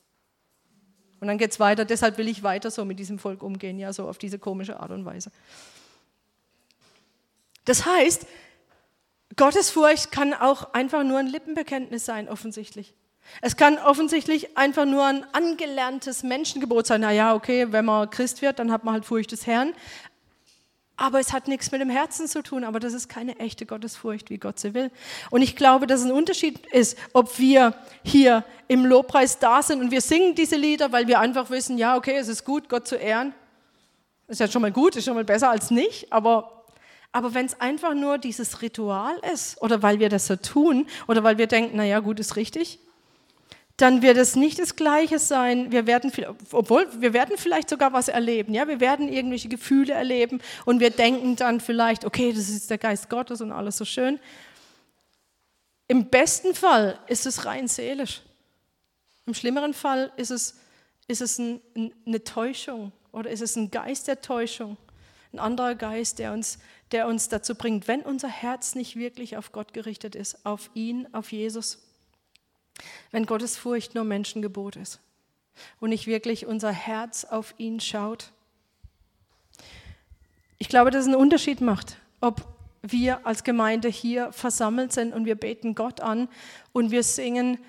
[1.19, 3.91] Und dann geht es weiter, deshalb will ich weiter so mit diesem Volk umgehen, ja,
[3.91, 5.31] so auf diese komische Art und Weise.
[7.65, 8.27] Das heißt,
[9.35, 12.93] Gottesfurcht kann auch einfach nur ein Lippenbekenntnis sein, offensichtlich.
[13.41, 17.01] Es kann offensichtlich einfach nur ein angelerntes Menschengebot sein.
[17.01, 19.73] Naja, okay, wenn man Christ wird, dann hat man halt Furcht des Herrn.
[20.99, 24.31] Aber es hat nichts mit dem Herzen zu tun, aber das ist keine echte Gottesfurcht,
[24.31, 24.89] wie Gott sie will.
[25.29, 29.91] Und ich glaube, dass ein Unterschied ist, ob wir hier im Lobpreis da sind und
[29.91, 32.95] wir singen diese Lieder, weil wir einfach wissen, ja, okay, es ist gut, Gott zu
[32.95, 33.35] ehren.
[34.27, 36.65] Ist ja schon mal gut, ist schon mal besser als nicht, aber,
[37.11, 41.23] aber wenn es einfach nur dieses Ritual ist oder weil wir das so tun oder
[41.23, 42.79] weil wir denken, naja, gut, ist richtig,
[43.77, 45.71] dann wird es nicht das Gleiche sein.
[45.71, 46.11] Wir werden,
[46.51, 48.55] obwohl wir werden vielleicht sogar was erleben.
[48.55, 52.79] Ja, wir werden irgendwelche Gefühle erleben und wir denken dann vielleicht, okay, das ist der
[52.79, 54.19] Geist Gottes und alles so schön.
[55.87, 58.23] Im besten Fall ist es rein seelisch.
[59.27, 60.55] Im schlimmeren Fall ist es,
[61.07, 61.61] ist es ein,
[62.05, 64.77] eine Täuschung oder ist es ein Geist der Täuschung,
[65.33, 66.57] ein anderer Geist, der uns,
[66.91, 71.07] der uns dazu bringt, wenn unser Herz nicht wirklich auf Gott gerichtet ist, auf ihn,
[71.13, 71.86] auf Jesus
[73.11, 74.99] wenn Gottes Furcht nur Menschengebot ist
[75.79, 78.31] und nicht wirklich unser Herz auf ihn schaut.
[80.57, 82.47] Ich glaube, dass es einen Unterschied macht, ob
[82.81, 86.29] wir als Gemeinde hier versammelt sind und wir beten Gott an
[86.71, 87.59] und wir singen,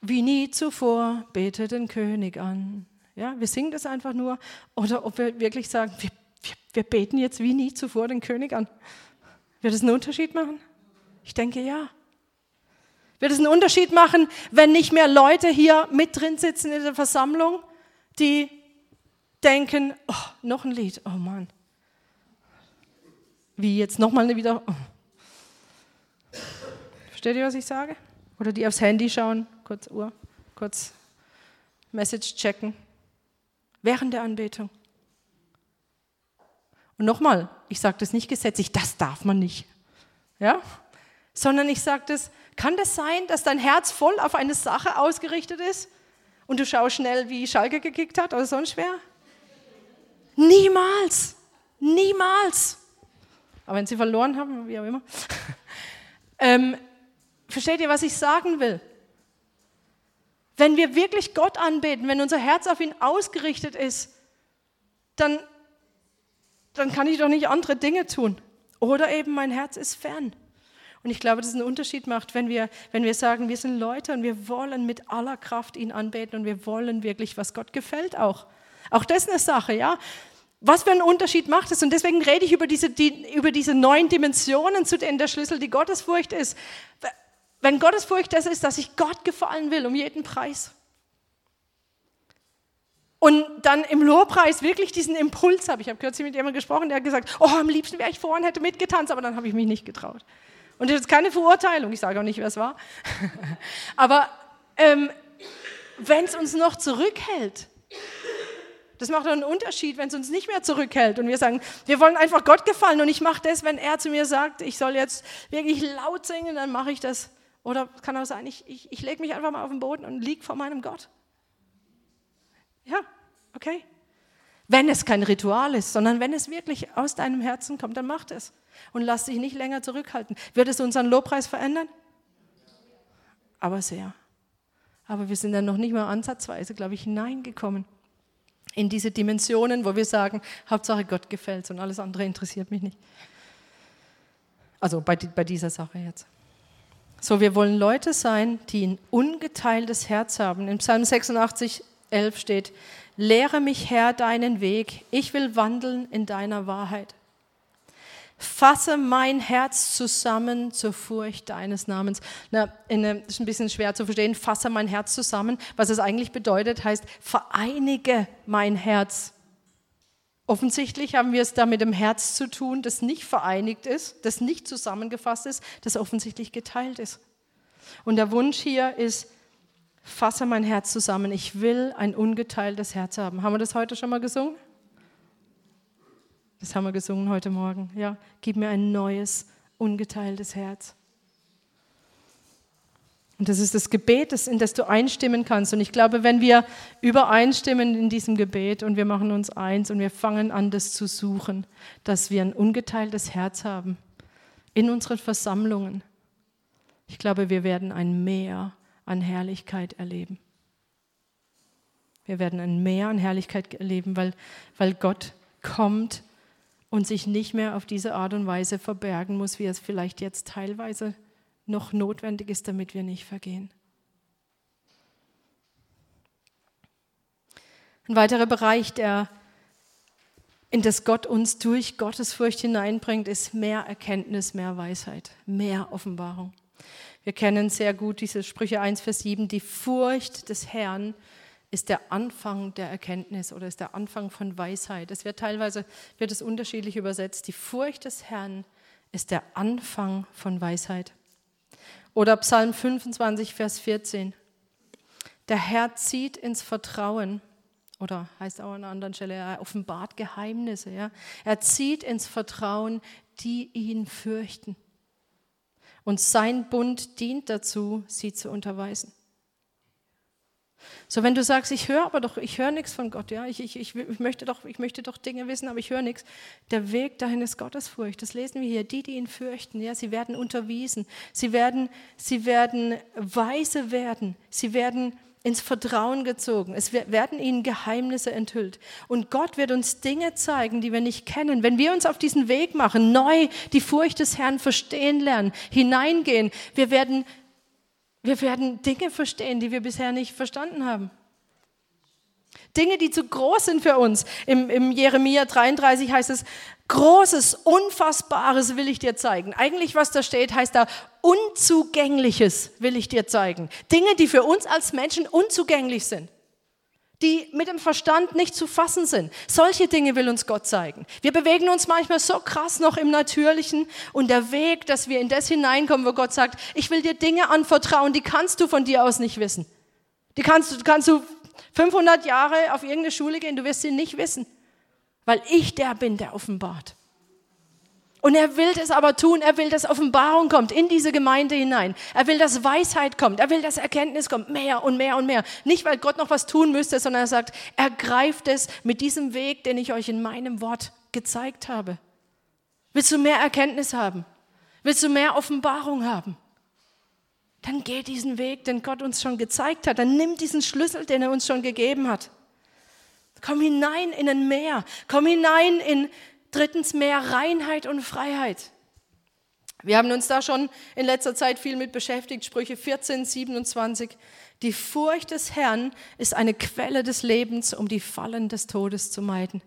[0.00, 2.86] wie nie zuvor, bete den König an.
[3.16, 4.38] Ja, wir singen das einfach nur
[4.74, 6.10] oder ob wir wirklich sagen, wir,
[6.42, 8.68] wir, wir beten jetzt wie nie zuvor den König an.
[9.60, 10.60] Wird es einen Unterschied machen?
[11.22, 11.88] Ich denke ja.
[13.20, 16.94] Wird es einen Unterschied machen, wenn nicht mehr Leute hier mit drin sitzen in der
[16.94, 17.62] Versammlung,
[18.18, 18.50] die
[19.42, 21.48] denken, oh, noch ein Lied, oh Mann.
[23.56, 24.62] Wie jetzt nochmal eine wieder.
[24.66, 24.72] Oh.
[27.10, 27.96] Versteht ihr, was ich sage?
[28.40, 30.12] Oder die aufs Handy schauen, kurz Uhr,
[30.54, 30.92] kurz
[31.92, 32.74] Message checken.
[33.82, 34.70] Während der Anbetung.
[36.98, 39.66] Und nochmal, ich sage das nicht gesetzlich, das darf man nicht.
[40.38, 40.60] Ja?
[41.32, 45.60] Sondern ich sage das, kann das sein, dass dein Herz voll auf eine Sache ausgerichtet
[45.60, 45.88] ist
[46.46, 48.94] und du schaust schnell, wie Schalke gekickt hat oder sonst wer?
[50.36, 51.36] Niemals.
[51.80, 52.78] Niemals.
[53.66, 55.02] Aber wenn sie verloren haben, wie auch immer.
[56.38, 56.76] ähm,
[57.48, 58.80] versteht ihr, was ich sagen will?
[60.56, 64.14] Wenn wir wirklich Gott anbeten, wenn unser Herz auf ihn ausgerichtet ist,
[65.16, 65.38] dann,
[66.74, 68.40] dann kann ich doch nicht andere Dinge tun.
[68.80, 70.34] Oder eben mein Herz ist fern.
[71.04, 73.78] Und ich glaube, dass es einen Unterschied macht, wenn wir, wenn wir sagen, wir sind
[73.78, 77.74] Leute und wir wollen mit aller Kraft ihn anbeten und wir wollen wirklich, was Gott
[77.74, 78.46] gefällt auch.
[78.90, 79.98] Auch das ist eine Sache, ja.
[80.62, 81.82] Was für einen Unterschied macht es?
[81.82, 85.58] Und deswegen rede ich über diese, die, über diese neuen Dimensionen, zu denen der Schlüssel
[85.58, 86.56] die Gottesfurcht ist.
[87.60, 90.70] Wenn Gottesfurcht das ist, dass ich Gott gefallen will, um jeden Preis.
[93.18, 95.82] Und dann im Lobpreis wirklich diesen Impuls habe.
[95.82, 98.44] Ich habe kürzlich mit jemandem gesprochen, der hat gesagt, oh, am liebsten wäre ich vorhin,
[98.44, 100.24] hätte mitgetanzt, aber dann habe ich mich nicht getraut.
[100.78, 102.76] Und das ist keine Verurteilung, ich sage auch nicht, wer es war.
[103.96, 104.28] Aber
[104.76, 105.10] ähm,
[105.98, 107.68] wenn es uns noch zurückhält,
[108.98, 112.16] das macht einen Unterschied, wenn es uns nicht mehr zurückhält und wir sagen, wir wollen
[112.16, 115.24] einfach Gott gefallen und ich mache das, wenn er zu mir sagt, ich soll jetzt
[115.50, 117.30] wirklich laut singen, dann mache ich das.
[117.62, 120.20] Oder kann auch sein, ich, ich, ich lege mich einfach mal auf den Boden und
[120.20, 121.08] liege vor meinem Gott.
[122.84, 123.00] Ja,
[123.54, 123.84] okay.
[124.68, 128.30] Wenn es kein Ritual ist, sondern wenn es wirklich aus deinem Herzen kommt, dann mach
[128.30, 128.52] es.
[128.92, 130.36] Und lass dich nicht länger zurückhalten.
[130.54, 131.88] Wird es unseren Lobpreis verändern?
[133.60, 134.14] Aber sehr.
[135.06, 137.84] Aber wir sind dann noch nicht mal ansatzweise, glaube ich, hineingekommen
[138.74, 142.98] in diese Dimensionen, wo wir sagen, Hauptsache Gott gefällt und alles andere interessiert mich nicht.
[144.80, 146.26] Also bei, bei dieser Sache jetzt.
[147.20, 150.68] So, wir wollen Leute sein, die ein ungeteiltes Herz haben.
[150.68, 152.72] In Psalm 86, 11 steht,
[153.16, 157.14] lehre mich Herr deinen Weg, ich will wandeln in deiner Wahrheit.
[158.36, 162.20] Fasse mein Herz zusammen zur Furcht deines Namens.
[162.50, 164.34] Na, eine, ist ein bisschen schwer zu verstehen.
[164.34, 165.56] Fasse mein Herz zusammen.
[165.76, 169.32] Was es eigentlich bedeutet, heißt, vereinige mein Herz.
[170.46, 174.42] Offensichtlich haben wir es da mit dem Herz zu tun, das nicht vereinigt ist, das
[174.42, 177.20] nicht zusammengefasst ist, das offensichtlich geteilt ist.
[178.04, 179.30] Und der Wunsch hier ist,
[180.04, 181.32] fasse mein Herz zusammen.
[181.32, 183.42] Ich will ein ungeteiltes Herz haben.
[183.42, 184.54] Haben wir das heute schon mal gesungen?
[186.60, 187.90] Das haben wir gesungen heute Morgen.
[187.96, 190.94] Ja, gib mir ein neues, ungeteiltes Herz.
[193.38, 195.72] Und das ist das Gebet, in das du einstimmen kannst.
[195.74, 196.64] Und ich glaube, wenn wir
[197.00, 201.06] übereinstimmen in diesem Gebet und wir machen uns eins und wir fangen an, das zu
[201.06, 201.66] suchen,
[202.04, 203.96] dass wir ein ungeteiltes Herz haben
[204.72, 206.02] in unseren Versammlungen,
[207.06, 208.72] ich glaube, wir werden ein Meer
[209.04, 210.38] an Herrlichkeit erleben.
[212.24, 214.32] Wir werden ein Meer an Herrlichkeit erleben, weil,
[214.78, 216.22] weil Gott kommt
[216.90, 220.48] und sich nicht mehr auf diese Art und Weise verbergen muss, wie es vielleicht jetzt
[220.48, 221.14] teilweise
[221.66, 223.70] noch notwendig ist, damit wir nicht vergehen.
[228.06, 229.30] Ein weiterer Bereich, der
[230.70, 236.52] in das Gott uns durch Gottesfurcht hineinbringt, ist mehr Erkenntnis, mehr Weisheit, mehr Offenbarung.
[237.22, 241.14] Wir kennen sehr gut diese Sprüche 1, Vers 7, die Furcht des Herrn
[241.70, 245.10] ist der Anfang der Erkenntnis oder ist der Anfang von Weisheit.
[245.10, 245.84] Es wird teilweise
[246.18, 247.48] wird es unterschiedlich übersetzt.
[247.48, 248.64] Die Furcht des Herrn
[249.10, 251.12] ist der Anfang von Weisheit.
[252.14, 254.34] Oder Psalm 25, Vers 14.
[255.48, 257.42] Der Herr zieht ins Vertrauen.
[257.98, 260.90] Oder heißt auch an einer anderen Stelle, er offenbart Geheimnisse.
[260.90, 261.10] Ja?
[261.44, 263.00] Er zieht ins Vertrauen,
[263.40, 264.76] die ihn fürchten.
[266.04, 269.12] Und sein Bund dient dazu, sie zu unterweisen.
[271.08, 273.60] So, wenn du sagst, ich höre aber doch, ich höre nichts von Gott, ja, ich,
[273.60, 276.24] ich, ich, möchte doch, ich möchte doch Dinge wissen, aber ich höre nichts.
[276.70, 278.20] Der Weg dahin ist Gottesfurcht.
[278.20, 278.84] Das lesen wir hier.
[278.84, 281.06] Die, die ihn fürchten, ja, sie werden unterwiesen.
[281.32, 284.36] Sie werden, sie werden weise werden.
[284.50, 286.74] Sie werden ins Vertrauen gezogen.
[286.74, 288.80] Es werden ihnen Geheimnisse enthüllt.
[289.06, 291.62] Und Gott wird uns Dinge zeigen, die wir nicht kennen.
[291.62, 296.50] Wenn wir uns auf diesen Weg machen, neu die Furcht des Herrn verstehen lernen, hineingehen,
[296.74, 297.24] wir werden
[298.24, 301.10] wir werden Dinge verstehen, die wir bisher nicht verstanden haben.
[302.74, 304.24] Dinge, die zu groß sind für uns.
[304.46, 306.44] Im, Im, Jeremia 33 heißt es,
[306.88, 309.52] Großes, Unfassbares will ich dir zeigen.
[309.52, 310.86] Eigentlich, was da steht, heißt da,
[311.24, 313.70] Unzugängliches will ich dir zeigen.
[313.90, 316.28] Dinge, die für uns als Menschen unzugänglich sind
[317.22, 319.32] die mit dem Verstand nicht zu fassen sind.
[319.48, 321.06] Solche Dinge will uns Gott zeigen.
[321.22, 325.30] Wir bewegen uns manchmal so krass noch im Natürlichen und der Weg, dass wir in
[325.30, 329.04] das hineinkommen, wo Gott sagt, ich will dir Dinge anvertrauen, die kannst du von dir
[329.04, 329.64] aus nicht wissen.
[330.36, 331.22] Die kannst du, kannst du
[331.72, 334.46] 500 Jahre auf irgendeine Schule gehen, du wirst sie nicht wissen,
[335.24, 336.94] weil ich der bin, der offenbart.
[338.24, 341.94] Und er will das aber tun, er will, dass Offenbarung kommt in diese Gemeinde hinein.
[342.14, 345.44] Er will, dass Weisheit kommt, er will, dass Erkenntnis kommt, mehr und mehr und mehr.
[345.64, 349.62] Nicht, weil Gott noch was tun müsste, sondern er sagt, ergreift es mit diesem Weg,
[349.64, 351.98] den ich euch in meinem Wort gezeigt habe.
[352.94, 354.24] Willst du mehr Erkenntnis haben?
[354.84, 356.38] Willst du mehr Offenbarung haben?
[357.60, 359.98] Dann geh diesen Weg, den Gott uns schon gezeigt hat.
[359.98, 362.30] Dann nimm diesen Schlüssel, den er uns schon gegeben hat.
[363.42, 364.82] Komm hinein in ein Meer.
[365.08, 366.08] Komm hinein in
[366.54, 368.70] Drittens mehr Reinheit und Freiheit.
[369.82, 372.44] Wir haben uns da schon in letzter Zeit viel mit beschäftigt.
[372.44, 374.16] Sprüche 14, 27.
[374.62, 379.20] Die Furcht des Herrn ist eine Quelle des Lebens, um die Fallen des Todes zu
[379.20, 379.62] meiden.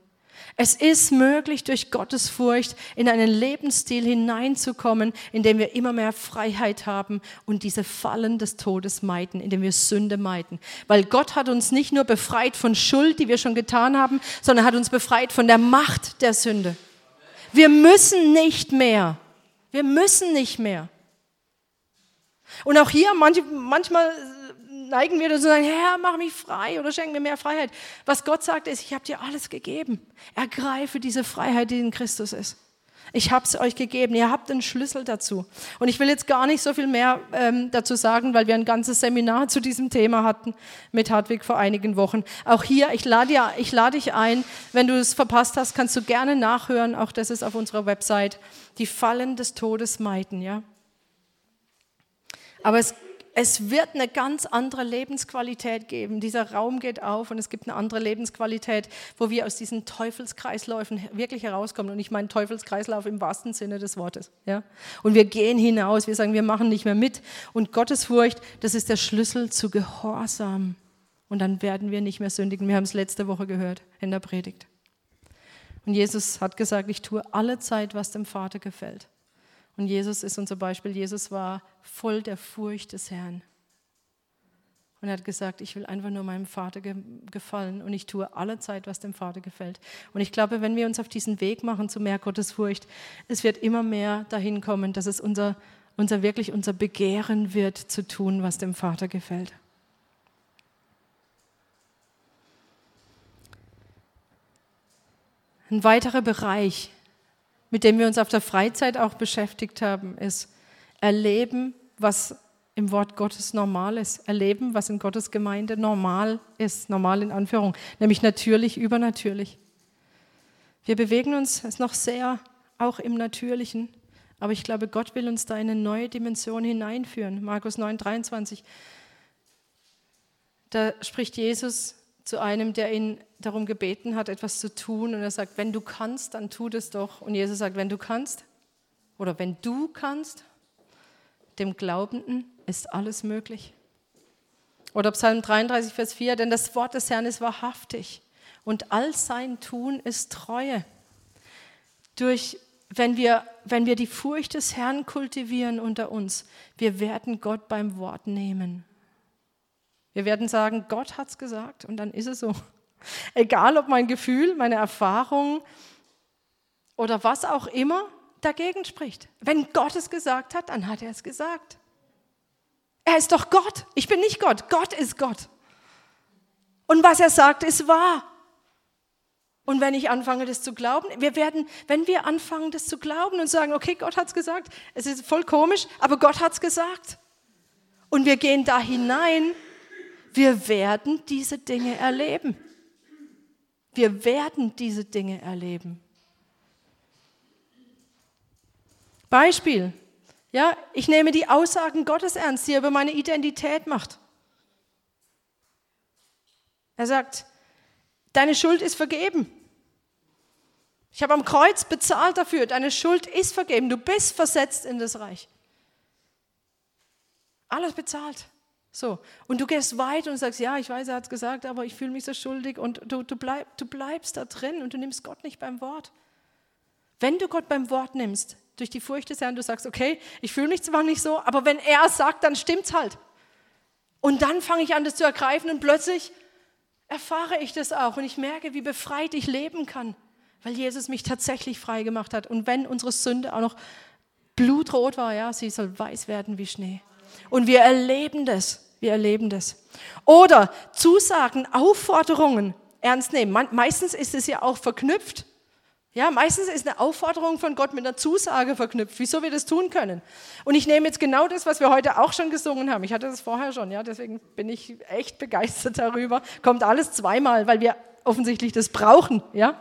[0.55, 6.13] Es ist möglich, durch Gottes Furcht in einen Lebensstil hineinzukommen, in dem wir immer mehr
[6.13, 10.59] Freiheit haben und diese Fallen des Todes meiden, in dem wir Sünde meiden.
[10.87, 14.65] Weil Gott hat uns nicht nur befreit von Schuld, die wir schon getan haben, sondern
[14.65, 16.75] hat uns befreit von der Macht der Sünde.
[17.53, 19.17] Wir müssen nicht mehr.
[19.71, 20.89] Wir müssen nicht mehr.
[22.63, 24.11] Und auch hier, manchmal
[24.89, 27.71] neigen wir dazu zu sagen, Herr, mach mich frei oder schenk mir mehr Freiheit.
[28.05, 29.99] Was Gott sagt ist, ich habe dir alles gegeben.
[30.35, 32.57] Ergreife diese Freiheit, die in Christus ist.
[33.13, 34.15] Ich habe es euch gegeben.
[34.15, 35.45] Ihr habt einen Schlüssel dazu.
[35.79, 38.65] Und ich will jetzt gar nicht so viel mehr ähm, dazu sagen, weil wir ein
[38.65, 40.53] ganzes Seminar zu diesem Thema hatten
[40.91, 42.25] mit Hartwig vor einigen Wochen.
[42.43, 44.43] Auch hier, ich lade, ja, ich lade dich ein.
[44.73, 46.95] Wenn du es verpasst hast, kannst du gerne nachhören.
[46.95, 48.39] Auch das ist auf unserer Website.
[48.77, 50.61] Die Fallen des Todes meiden, ja.
[52.61, 52.93] Aber es
[53.39, 56.19] es wird eine ganz andere Lebensqualität geben.
[56.19, 61.07] Dieser Raum geht auf und es gibt eine andere Lebensqualität, wo wir aus diesen Teufelskreisläufen
[61.13, 61.91] wirklich herauskommen.
[61.91, 64.31] Und ich meine Teufelskreislauf im wahrsten Sinne des Wortes.
[64.47, 64.63] Ja?
[65.03, 67.21] Und wir gehen hinaus, wir sagen, wir machen nicht mehr mit.
[67.53, 70.73] Und Gottesfurcht, das ist der Schlüssel zu Gehorsam.
[71.29, 72.67] Und dann werden wir nicht mehr sündigen.
[72.67, 74.65] Wir haben es letzte Woche gehört in der Predigt.
[75.85, 79.07] Und Jesus hat gesagt, ich tue alle Zeit, was dem Vater gefällt.
[79.77, 80.91] Und Jesus ist unser Beispiel.
[80.91, 83.43] Jesus war voll der Furcht des Herrn.
[84.99, 86.95] Und er hat gesagt, ich will einfach nur meinem Vater ge
[87.29, 89.79] gefallen und ich tue alle Zeit, was dem Vater gefällt.
[90.13, 92.87] Und ich glaube, wenn wir uns auf diesen Weg machen zu mehr Gottesfurcht,
[93.27, 95.55] es wird immer mehr dahin kommen, dass es unser,
[95.97, 99.53] unser wirklich unser Begehren wird, zu tun, was dem Vater gefällt.
[105.69, 106.89] Ein weiterer Bereich,
[107.69, 110.49] mit dem wir uns auf der Freizeit auch beschäftigt haben, ist
[111.01, 112.35] erleben, was
[112.75, 114.27] im Wort Gottes normal ist.
[114.27, 116.89] Erleben, was in Gottes Gemeinde normal ist.
[116.89, 117.75] Normal in Anführung.
[117.99, 119.57] Nämlich natürlich, übernatürlich.
[120.85, 122.39] Wir bewegen uns noch sehr
[122.77, 123.89] auch im Natürlichen.
[124.39, 127.43] Aber ich glaube, Gott will uns da in eine neue Dimension hineinführen.
[127.43, 128.63] Markus 9, 23.
[130.69, 131.95] Da spricht Jesus
[132.27, 135.15] zu einem, der ihn darum gebeten hat, etwas zu tun.
[135.15, 137.21] Und er sagt, wenn du kannst, dann tu das doch.
[137.21, 138.43] Und Jesus sagt, wenn du kannst
[139.17, 140.43] oder wenn du kannst,
[141.57, 143.73] dem Glaubenden ist alles möglich.
[144.93, 148.21] Oder Psalm 33, Vers 4, denn das Wort des Herrn ist wahrhaftig
[148.65, 150.83] und all sein Tun ist Treue.
[152.17, 152.57] Durch,
[152.89, 156.45] wenn, wir, wenn wir die Furcht des Herrn kultivieren unter uns,
[156.77, 158.83] wir werden Gott beim Wort nehmen.
[160.17, 162.51] Wir werden sagen, Gott hat es gesagt und dann ist es so.
[163.35, 165.61] Egal ob mein Gefühl, meine Erfahrung
[166.95, 168.03] oder was auch immer
[168.41, 169.29] dagegen spricht.
[169.41, 171.77] Wenn Gott es gesagt hat, dann hat er es gesagt.
[173.05, 173.85] Er ist doch Gott.
[173.93, 174.71] Ich bin nicht Gott.
[174.71, 175.49] Gott ist Gott.
[176.87, 178.23] Und was er sagt, ist wahr.
[179.65, 183.39] Und wenn ich anfange, das zu glauben, wir werden, wenn wir anfangen, das zu glauben
[183.39, 186.59] und sagen, okay, Gott hat es gesagt, es ist voll komisch, aber Gott hat es
[186.59, 187.19] gesagt.
[188.09, 189.53] Und wir gehen da hinein,
[190.37, 192.55] wir werden diese Dinge erleben.
[193.93, 195.99] Wir werden diese Dinge erleben.
[199.29, 199.91] Beispiel.
[200.51, 204.19] Ja, ich nehme die Aussagen Gottes ernst, die er über meine Identität macht.
[206.95, 207.45] Er sagt,
[208.33, 209.51] deine Schuld ist vergeben.
[211.11, 215.19] Ich habe am Kreuz bezahlt dafür, deine Schuld ist vergeben, du bist versetzt in das
[215.19, 215.47] Reich.
[217.69, 218.45] Alles bezahlt.
[218.91, 221.85] So, und du gehst weit und sagst, ja, ich weiß, er hat es gesagt, aber
[221.85, 224.97] ich fühle mich so schuldig und du, du, bleib, du bleibst da drin und du
[224.97, 226.11] nimmst Gott nicht beim Wort.
[227.19, 230.53] Wenn du Gott beim Wort nimmst, durch die Furcht des Herrn, du sagst, okay, ich
[230.53, 233.17] fühle mich zwar nicht so, aber wenn er es sagt, dann stimmt's halt.
[234.21, 236.31] Und dann fange ich an, das zu ergreifen und plötzlich
[237.07, 240.15] erfahre ich das auch und ich merke, wie befreit ich leben kann,
[240.63, 242.47] weil Jesus mich tatsächlich frei gemacht hat.
[242.47, 243.75] Und wenn unsere Sünde auch noch
[244.55, 247.01] blutrot war, ja, sie soll weiß werden wie Schnee.
[247.49, 248.83] Und wir erleben das.
[248.99, 249.75] Wir erleben das.
[250.25, 253.67] Oder Zusagen, Aufforderungen ernst nehmen.
[253.71, 255.45] meistens ist es ja auch verknüpft.
[256.13, 259.91] Ja, meistens ist eine Aufforderung von Gott mit einer Zusage verknüpft, wieso wir das tun
[259.91, 260.23] können.
[260.65, 263.03] Und ich nehme jetzt genau das, was wir heute auch schon gesungen haben.
[263.03, 266.41] Ich hatte das vorher schon, ja, deswegen bin ich echt begeistert darüber.
[266.63, 269.79] Kommt alles zweimal, weil wir offensichtlich das brauchen, ja.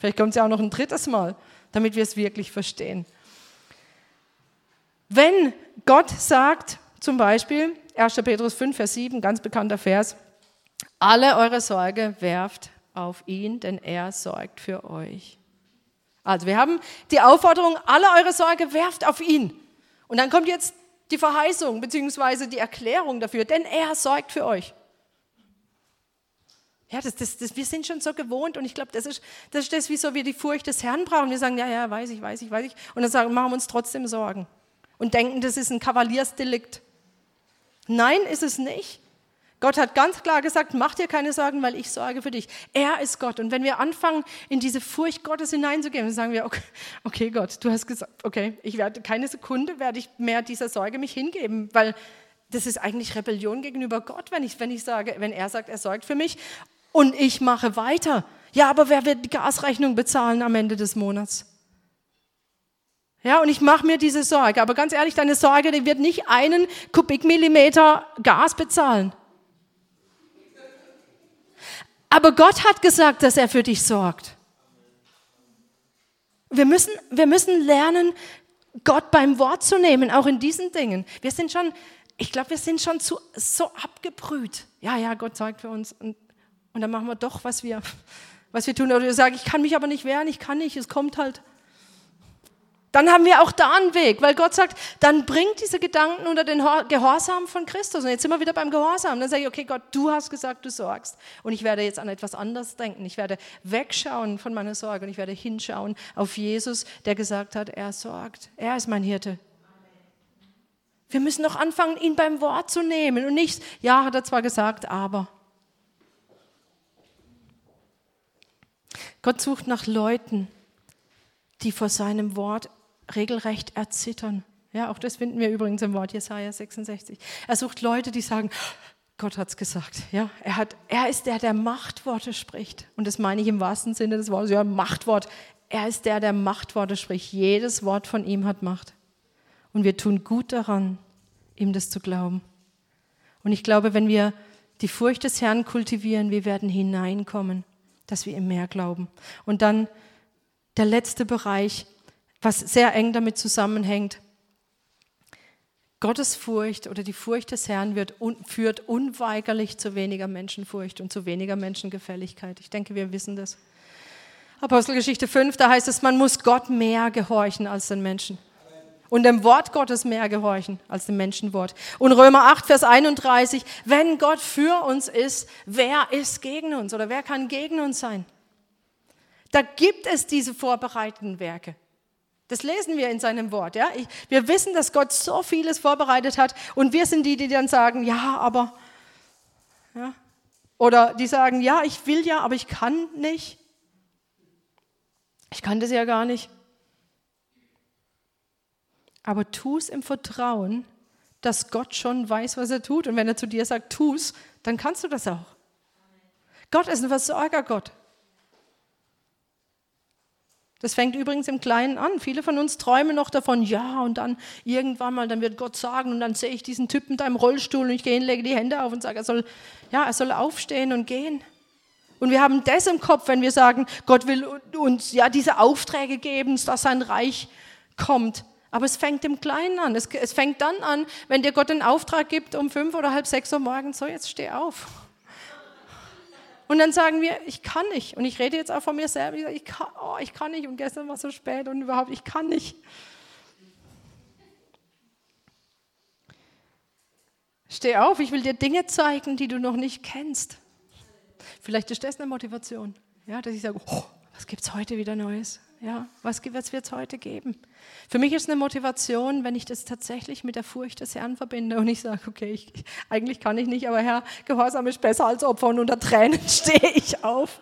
[0.00, 1.36] Vielleicht kommt es ja auch noch ein drittes Mal,
[1.70, 3.06] damit wir es wirklich verstehen.
[5.08, 5.52] Wenn
[5.84, 8.14] Gott sagt, zum Beispiel, 1.
[8.16, 10.16] Petrus 5, Vers 7, ganz bekannter Vers.
[10.98, 15.38] Alle eure Sorge werft auf ihn, denn er sorgt für euch.
[16.24, 16.80] Also wir haben
[17.10, 19.52] die Aufforderung, alle eure Sorge werft auf ihn.
[20.08, 20.74] Und dann kommt jetzt
[21.10, 22.46] die Verheißung bzw.
[22.46, 24.74] die Erklärung dafür, denn er sorgt für euch.
[26.88, 29.20] Ja, das, das, das, wir sind schon so gewohnt und ich glaube, das ist,
[29.50, 31.30] das ist das, wieso wir die Furcht des Herrn brauchen.
[31.30, 32.72] Wir sagen, ja, ja, weiß ich, weiß ich, weiß ich.
[32.94, 34.46] Und dann sagen, machen wir uns trotzdem Sorgen
[34.98, 36.82] und denken, das ist ein Kavaliersdelikt.
[37.86, 39.00] Nein, ist es nicht.
[39.58, 42.46] Gott hat ganz klar gesagt, mach dir keine Sorgen, weil ich sorge für dich.
[42.74, 43.40] Er ist Gott.
[43.40, 46.60] Und wenn wir anfangen, in diese Furcht Gottes hineinzugehen, dann sagen wir, okay,
[47.04, 50.98] okay, Gott, du hast gesagt, okay, ich werde keine Sekunde werde ich mehr dieser Sorge
[50.98, 51.94] mich hingeben, weil
[52.50, 55.78] das ist eigentlich Rebellion gegenüber Gott, wenn ich, wenn ich sage, wenn er sagt, er
[55.78, 56.36] sorgt für mich
[56.92, 58.24] und ich mache weiter.
[58.52, 61.46] Ja, aber wer wird die Gasrechnung bezahlen am Ende des Monats?
[63.26, 64.62] Ja, und ich mache mir diese Sorge.
[64.62, 69.12] Aber ganz ehrlich, deine Sorge, die wird nicht einen Kubikmillimeter Gas bezahlen.
[72.08, 74.36] Aber Gott hat gesagt, dass er für dich sorgt.
[76.50, 78.12] Wir müssen, wir müssen lernen,
[78.84, 81.04] Gott beim Wort zu nehmen, auch in diesen Dingen.
[81.20, 81.72] Wir sind schon,
[82.18, 84.66] ich glaube, wir sind schon zu, so abgebrüht.
[84.80, 85.92] Ja, ja, Gott sorgt für uns.
[85.98, 86.16] Und,
[86.74, 87.82] und dann machen wir doch, was wir,
[88.52, 88.92] was wir tun.
[88.92, 91.42] Oder wir sagen, ich kann mich aber nicht wehren, ich kann nicht, es kommt halt
[92.96, 96.44] dann haben wir auch da einen Weg, weil Gott sagt, dann bringt diese Gedanken unter
[96.44, 98.04] den Gehorsam von Christus.
[98.04, 99.20] Und jetzt sind wir wieder beim Gehorsam.
[99.20, 101.18] Dann sage ich, okay, Gott, du hast gesagt, du sorgst.
[101.42, 103.04] Und ich werde jetzt an etwas anderes denken.
[103.04, 107.68] Ich werde wegschauen von meiner Sorge und ich werde hinschauen auf Jesus, der gesagt hat,
[107.68, 108.48] er sorgt.
[108.56, 109.38] Er ist mein Hirte.
[111.10, 114.40] Wir müssen noch anfangen, ihn beim Wort zu nehmen und nicht, ja, hat er zwar
[114.40, 115.28] gesagt, aber.
[119.20, 120.48] Gott sucht nach Leuten,
[121.60, 122.70] die vor seinem Wort
[123.14, 124.44] regelrecht erzittern.
[124.72, 127.18] Ja, auch das finden wir übrigens im Wort Jesaja 66.
[127.46, 128.50] Er sucht Leute, die sagen,
[129.18, 130.02] Gott hat es gesagt.
[130.12, 132.86] Ja, er, hat, er ist der, der Machtworte spricht.
[132.96, 134.50] Und das meine ich im wahrsten Sinne des Wortes.
[134.50, 135.28] Ja, Machtwort.
[135.68, 137.32] Er ist der, der Machtworte spricht.
[137.32, 138.94] Jedes Wort von ihm hat Macht.
[139.72, 140.98] Und wir tun gut daran,
[141.54, 142.42] ihm das zu glauben.
[143.42, 144.34] Und ich glaube, wenn wir
[144.82, 147.64] die Furcht des Herrn kultivieren, wir werden hineinkommen,
[148.06, 149.08] dass wir ihm mehr glauben.
[149.46, 149.88] Und dann
[150.76, 151.86] der letzte Bereich,
[152.46, 154.20] was sehr eng damit zusammenhängt.
[155.98, 158.14] Gottes Furcht oder die Furcht des Herrn wird,
[158.46, 162.60] führt unweigerlich zu weniger Menschenfurcht und zu weniger Menschengefälligkeit.
[162.60, 163.58] Ich denke, wir wissen das.
[164.60, 168.38] Apostelgeschichte 5, da heißt es, man muss Gott mehr gehorchen als den Menschen.
[169.08, 171.74] Und dem Wort Gottes mehr gehorchen als dem Menschenwort.
[171.98, 177.08] Und Römer 8, Vers 31, wenn Gott für uns ist, wer ist gegen uns oder
[177.08, 178.24] wer kann gegen uns sein?
[179.50, 181.74] Da gibt es diese vorbereiteten Werke.
[182.48, 183.74] Das lesen wir in seinem Wort.
[183.74, 183.88] Ja?
[184.28, 188.04] wir wissen, dass Gott so vieles vorbereitet hat und wir sind die, die dann sagen,
[188.04, 188.72] ja, aber,
[189.94, 190.14] ja?
[190.78, 193.58] oder die sagen, ja, ich will ja, aber ich kann nicht.
[195.52, 196.50] Ich kann das ja gar nicht.
[199.22, 200.84] Aber tu es im Vertrauen,
[201.40, 203.06] dass Gott schon weiß, was er tut.
[203.06, 205.56] Und wenn er zu dir sagt, tu es, dann kannst du das auch.
[206.70, 207.92] Gott ist ein Versorgergott.
[210.82, 212.20] Das fängt übrigens im Kleinen an.
[212.20, 216.10] Viele von uns träumen noch davon, ja, und dann irgendwann mal, dann wird Gott sagen,
[216.12, 218.54] und dann sehe ich diesen Typen da im Rollstuhl und ich gehe hin, lege die
[218.54, 219.44] Hände auf und sage, er soll,
[219.90, 221.40] ja, er soll aufstehen und gehen.
[222.20, 224.46] Und wir haben das im Kopf, wenn wir sagen, Gott will
[224.76, 227.48] uns ja diese Aufträge geben, dass sein Reich
[227.96, 228.44] kommt.
[228.70, 229.94] Aber es fängt im Kleinen an.
[229.94, 233.26] Es, es fängt dann an, wenn dir Gott einen Auftrag gibt um fünf oder halb
[233.26, 234.86] sechs Uhr morgens, so jetzt steh auf.
[236.68, 238.16] Und dann sagen wir, ich kann nicht.
[238.16, 239.50] Und ich rede jetzt auch von mir selber.
[239.50, 240.66] Ich, kann, oh, ich kann nicht.
[240.66, 242.76] Und gestern war es so spät und überhaupt, ich kann nicht.
[247.68, 250.58] Steh auf, ich will dir Dinge zeigen, die du noch nicht kennst.
[251.60, 252.94] Vielleicht ist das eine Motivation,
[253.26, 254.04] ja, dass ich sage, oh,
[254.36, 255.60] was gibt es heute wieder Neues?
[255.80, 257.56] Ja, was wird es heute geben?
[258.08, 261.78] Für mich ist eine Motivation, wenn ich das tatsächlich mit der Furcht des Herrn verbinde
[261.78, 262.72] und ich sage, okay, ich,
[263.08, 266.92] eigentlich kann ich nicht, aber Herr, Gehorsam ist besser als Opfer und unter Tränen stehe
[266.94, 267.60] ich auf.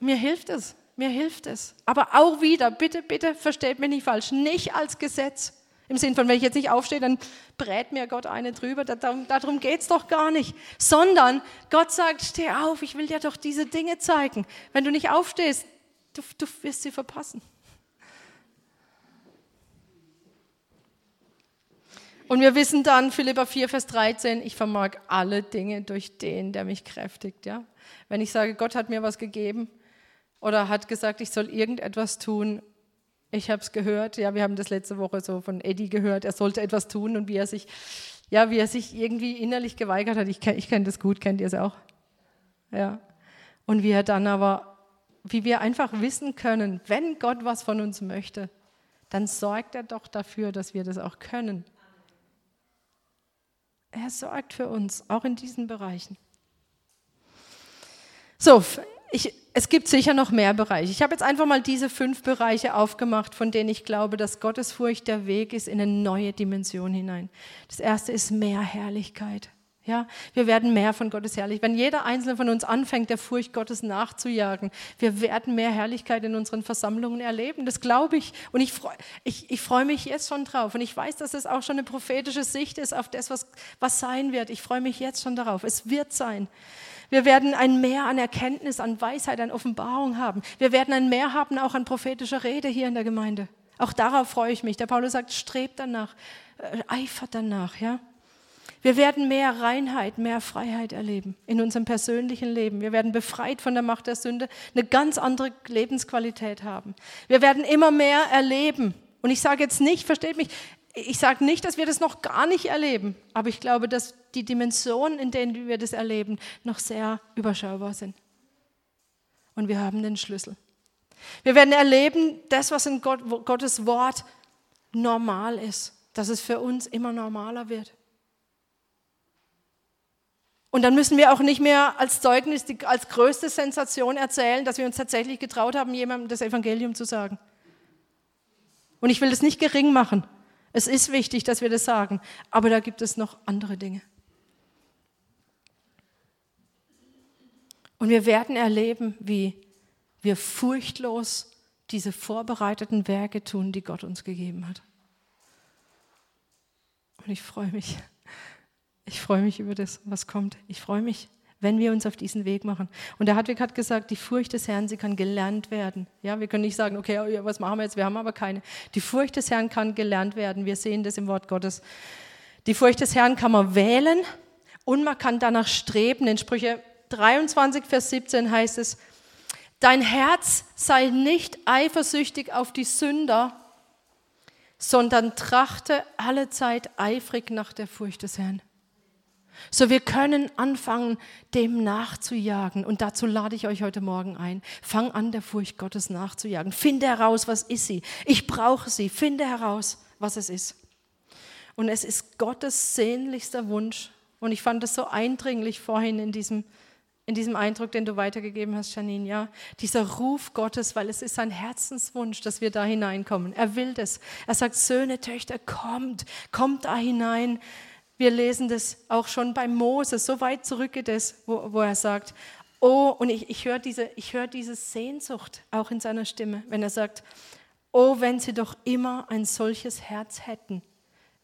[0.00, 1.74] Mir hilft es, mir hilft es.
[1.84, 5.52] Aber auch wieder, bitte, bitte versteht mich nicht falsch, nicht als Gesetz.
[5.88, 7.18] Im Sinn von, wenn ich jetzt nicht aufstehe, dann
[7.58, 8.84] brät mir Gott eine drüber.
[8.84, 10.54] Darum, geht es doch gar nicht.
[10.78, 14.46] Sondern Gott sagt, steh auf, ich will dir doch diese Dinge zeigen.
[14.72, 15.64] Wenn du nicht aufstehst,
[16.16, 17.42] Du, du wirst sie verpassen.
[22.26, 26.64] Und wir wissen dann, Philippa 4, Vers 13, ich vermag alle Dinge durch den, der
[26.64, 27.44] mich kräftigt.
[27.44, 27.64] Ja?
[28.08, 29.70] Wenn ich sage, Gott hat mir was gegeben
[30.40, 32.62] oder hat gesagt, ich soll irgendetwas tun,
[33.36, 36.32] ich habe es gehört, ja, wir haben das letzte Woche so von Eddie gehört, er
[36.32, 37.66] sollte etwas tun und wie er sich,
[38.30, 40.28] ja, wie er sich irgendwie innerlich geweigert hat.
[40.28, 41.74] Ich kenne ich kenn das gut, kennt ihr es auch?
[42.72, 43.00] Ja.
[43.66, 44.76] Und wie er dann aber
[45.30, 48.48] wie wir einfach wissen können, wenn Gott was von uns möchte,
[49.08, 51.64] dann sorgt er doch dafür, dass wir das auch können.
[53.90, 56.16] Er sorgt für uns, auch in diesen Bereichen.
[58.38, 58.62] So,
[59.10, 60.90] ich, es gibt sicher noch mehr Bereiche.
[60.90, 65.08] Ich habe jetzt einfach mal diese fünf Bereiche aufgemacht, von denen ich glaube, dass Gottesfurcht
[65.08, 67.30] der Weg ist in eine neue Dimension hinein.
[67.68, 69.50] Das erste ist mehr Herrlichkeit.
[69.86, 71.70] Ja, wir werden mehr von Gottes Herrlichkeit.
[71.70, 76.34] Wenn jeder einzelne von uns anfängt, der Furcht Gottes nachzujagen, wir werden mehr Herrlichkeit in
[76.34, 77.64] unseren Versammlungen erleben.
[77.64, 78.32] Das glaube ich.
[78.50, 80.74] Und ich freue ich, ich freu mich jetzt schon drauf.
[80.74, 83.46] Und ich weiß, dass es auch schon eine prophetische Sicht ist auf das, was,
[83.78, 84.50] was sein wird.
[84.50, 85.62] Ich freue mich jetzt schon darauf.
[85.62, 86.48] Es wird sein.
[87.10, 90.42] Wir werden ein Mehr an Erkenntnis, an Weisheit, an Offenbarung haben.
[90.58, 93.48] Wir werden ein Mehr haben auch an prophetischer Rede hier in der Gemeinde.
[93.78, 94.76] Auch darauf freue ich mich.
[94.76, 96.14] Der Paulus sagt, strebt danach,
[96.58, 98.00] äh, eifert danach, ja.
[98.82, 102.80] Wir werden mehr Reinheit, mehr Freiheit erleben in unserem persönlichen Leben.
[102.80, 106.94] Wir werden befreit von der Macht der Sünde, eine ganz andere Lebensqualität haben.
[107.26, 108.94] Wir werden immer mehr erleben.
[109.22, 110.48] Und ich sage jetzt nicht, versteht mich,
[110.96, 114.44] ich sage nicht, dass wir das noch gar nicht erleben, aber ich glaube, dass die
[114.44, 118.16] Dimensionen, in denen wir das erleben, noch sehr überschaubar sind.
[119.54, 120.56] Und wir haben den Schlüssel.
[121.42, 124.24] Wir werden erleben, das, was in Gott, Gottes Wort
[124.92, 127.94] normal ist, dass es für uns immer normaler wird.
[130.70, 134.86] Und dann müssen wir auch nicht mehr als Zeugnis, als größte Sensation erzählen, dass wir
[134.86, 137.38] uns tatsächlich getraut haben, jemandem das Evangelium zu sagen.
[139.00, 140.26] Und ich will das nicht gering machen.
[140.76, 142.20] Es ist wichtig, dass wir das sagen.
[142.50, 144.02] Aber da gibt es noch andere Dinge.
[147.96, 149.58] Und wir werden erleben, wie
[150.20, 151.50] wir furchtlos
[151.92, 154.82] diese vorbereiteten Werke tun, die Gott uns gegeben hat.
[157.24, 157.96] Und ich freue mich.
[159.06, 160.58] Ich freue mich über das, was kommt.
[160.68, 161.30] Ich freue mich,
[161.60, 162.88] wenn wir uns auf diesen Weg machen.
[163.18, 166.06] Und der Hartwig hat gesagt, die Furcht des Herrn, sie kann gelernt werden.
[166.22, 167.96] Ja, wir können nicht sagen, okay, was machen wir jetzt?
[167.96, 168.62] Wir haben aber keine.
[168.94, 170.66] Die Furcht des Herrn kann gelernt werden.
[170.66, 171.82] Wir sehen das im Wort Gottes.
[172.66, 174.18] Die Furcht des Herrn kann man wählen
[174.84, 176.26] und man kann danach streben.
[176.26, 178.98] In Sprüche 23, Vers 17 heißt es,
[179.80, 183.56] dein Herz sei nicht eifersüchtig auf die Sünder,
[184.78, 188.60] sondern trachte alle Zeit eifrig nach der Furcht des Herrn.
[189.70, 191.18] So, wir können anfangen,
[191.54, 192.84] dem nachzujagen.
[192.84, 194.62] Und dazu lade ich euch heute Morgen ein.
[194.82, 196.72] Fang an, der Furcht Gottes nachzujagen.
[196.72, 198.02] Finde heraus, was ist sie.
[198.24, 199.08] Ich brauche sie.
[199.08, 200.76] Finde heraus, was es ist.
[201.74, 204.10] Und es ist Gottes sehnlichster Wunsch.
[204.40, 206.64] Und ich fand das so eindringlich vorhin in diesem,
[207.26, 209.26] in diesem Eindruck, den du weitergegeben hast, Janine.
[209.26, 209.48] Ja,
[209.80, 213.52] dieser Ruf Gottes, weil es ist sein Herzenswunsch, dass wir da hineinkommen.
[213.52, 214.20] Er will das.
[214.46, 217.60] Er sagt, Söhne, Töchter, kommt, kommt da hinein.
[218.18, 221.94] Wir lesen das auch schon bei Moses, so weit zurück geht es, wo, wo er
[221.94, 222.34] sagt,
[222.80, 226.90] oh, und ich, ich höre diese, hör diese Sehnsucht auch in seiner Stimme, wenn er
[226.90, 227.22] sagt,
[227.92, 230.82] oh, wenn sie doch immer ein solches Herz hätten,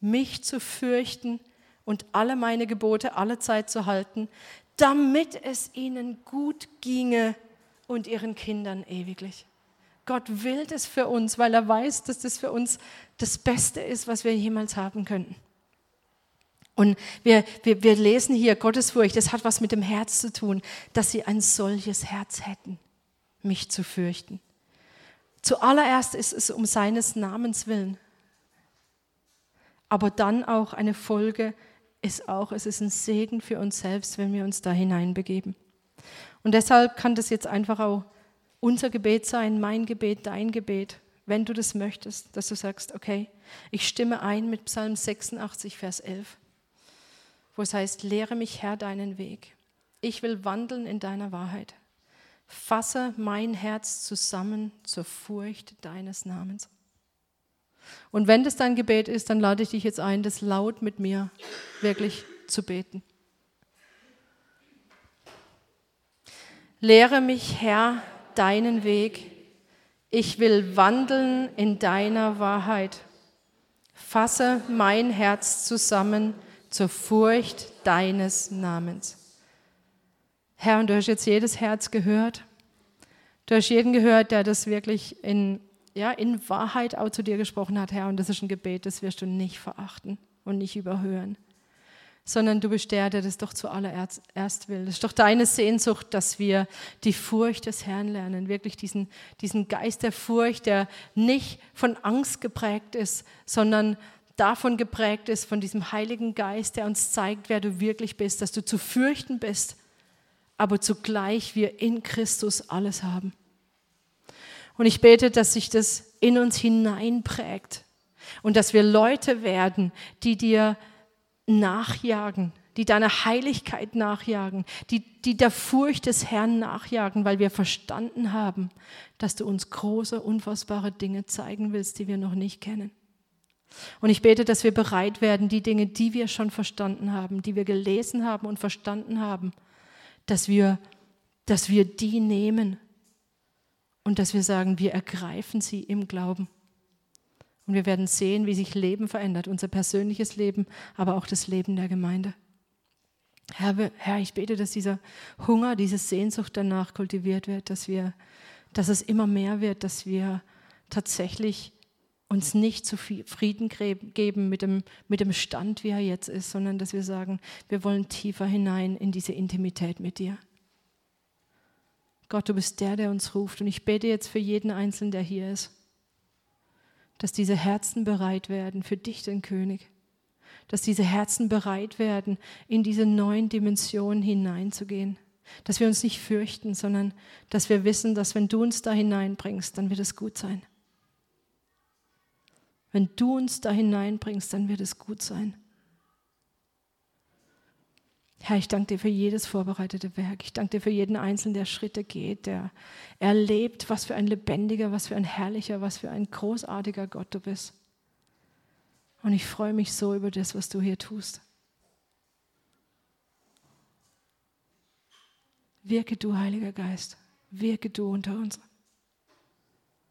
[0.01, 1.41] mich zu fürchten
[1.85, 4.29] und alle meine Gebote alle Zeit zu halten,
[4.77, 7.35] damit es ihnen gut ginge
[7.87, 9.47] und ihren Kindern ewiglich.
[10.05, 12.79] Gott will das für uns, weil er weiß, dass das für uns
[13.19, 15.37] das Beste ist, was wir jemals haben könnten.
[16.75, 20.63] Und wir, wir, wir lesen hier Gottesfurcht, das hat was mit dem Herz zu tun,
[20.93, 22.79] dass sie ein solches Herz hätten,
[23.43, 24.41] mich zu fürchten.
[25.43, 27.99] Zuallererst ist es um seines Namens willen.
[29.89, 31.53] Aber dann auch eine Folge
[32.01, 35.55] ist auch, es ist ein Segen für uns selbst, wenn wir uns da hineinbegeben.
[36.43, 38.05] Und deshalb kann das jetzt einfach auch
[38.61, 43.29] unser Gebet sein, mein Gebet, dein Gebet, wenn du das möchtest, dass du sagst, okay,
[43.71, 46.39] ich stimme ein mit Psalm 86, Vers 11
[47.55, 49.57] wo es heißt, lehre mich Herr deinen Weg.
[50.01, 51.75] Ich will wandeln in deiner Wahrheit.
[52.47, 56.69] Fasse mein Herz zusammen zur Furcht deines Namens.
[58.11, 60.99] Und wenn das dein Gebet ist, dann lade ich dich jetzt ein, das laut mit
[60.99, 61.31] mir
[61.81, 63.03] wirklich zu beten.
[66.81, 68.03] Lehre mich, Herr,
[68.35, 69.31] deinen Weg.
[70.11, 73.01] Ich will wandeln in deiner Wahrheit.
[73.95, 76.35] Fasse mein Herz zusammen
[76.73, 79.19] zur Furcht deines Namens.
[80.57, 82.45] Herr, und du hast jetzt jedes Herz gehört.
[83.47, 85.61] Du hast jeden gehört, der das wirklich in,
[85.95, 88.09] ja, in Wahrheit auch zu dir gesprochen hat, Herr.
[88.09, 91.37] Und das ist ein Gebet, das wirst du nicht verachten und nicht überhören.
[92.25, 94.85] Sondern du bist der, der das doch zuallererst erst will.
[94.85, 96.69] Das ist doch deine Sehnsucht, dass wir
[97.03, 98.49] die Furcht des Herrn lernen.
[98.49, 99.09] Wirklich diesen,
[99.41, 103.97] diesen Geist der Furcht, der nicht von Angst geprägt ist, sondern
[104.43, 108.51] davon geprägt ist, von diesem Heiligen Geist, der uns zeigt, wer du wirklich bist, dass
[108.51, 109.77] du zu fürchten bist,
[110.59, 113.35] aber zugleich wir in Christus alles haben.
[114.77, 117.85] Und ich bete, dass sich das in uns hineinprägt
[118.43, 119.93] und dass wir Leute werden,
[120.25, 120.77] die dir
[121.47, 128.33] nachjagen, die deiner Heiligkeit nachjagen, die, die der Furcht des Herrn nachjagen, weil wir verstanden
[128.33, 128.71] haben,
[129.19, 132.91] dass du uns große, unfassbare Dinge zeigen willst, die wir noch nicht kennen.
[134.01, 137.57] Und ich bete, dass wir bereit werden, die Dinge, die wir schon verstanden haben, die
[137.57, 139.53] wir gelesen haben und verstanden haben,
[140.27, 140.79] dass wir,
[141.47, 142.79] dass wir die nehmen
[144.05, 146.49] und dass wir sagen, wir ergreifen sie im Glauben.
[147.67, 150.67] Und wir werden sehen, wie sich Leben verändert, unser persönliches Leben,
[150.97, 152.35] aber auch das Leben der Gemeinde.
[153.55, 154.99] Herr, Herr, ich bete, dass dieser
[155.47, 158.15] Hunger, diese Sehnsucht danach kultiviert wird, dass wir,
[158.73, 160.43] dass es immer mehr wird, dass wir
[160.91, 161.73] tatsächlich
[162.33, 166.95] uns nicht zufrieden geben mit dem, mit dem Stand, wie er jetzt ist, sondern dass
[166.95, 170.39] wir sagen, wir wollen tiefer hinein in diese Intimität mit dir.
[172.31, 173.61] Gott, du bist der, der uns ruft.
[173.61, 175.73] Und ich bete jetzt für jeden Einzelnen, der hier ist,
[177.19, 179.91] dass diese Herzen bereit werden für dich, den König.
[180.69, 185.19] Dass diese Herzen bereit werden, in diese neuen Dimensionen hineinzugehen.
[185.65, 187.13] Dass wir uns nicht fürchten, sondern
[187.51, 190.63] dass wir wissen, dass wenn du uns da hineinbringst, dann wird es gut sein.
[192.93, 195.55] Wenn du uns da hineinbringst, dann wird es gut sein.
[198.41, 200.43] Herr, ich danke dir für jedes vorbereitete Werk.
[200.45, 202.73] Ich danke dir für jeden Einzelnen, der Schritte geht, der
[203.21, 207.41] erlebt, was für ein lebendiger, was für ein herrlicher, was für ein großartiger Gott du
[207.41, 207.73] bist.
[209.23, 211.41] Und ich freue mich so über das, was du hier tust.
[215.85, 217.17] Wirke du, Heiliger Geist,
[217.51, 218.59] wirke du unter uns.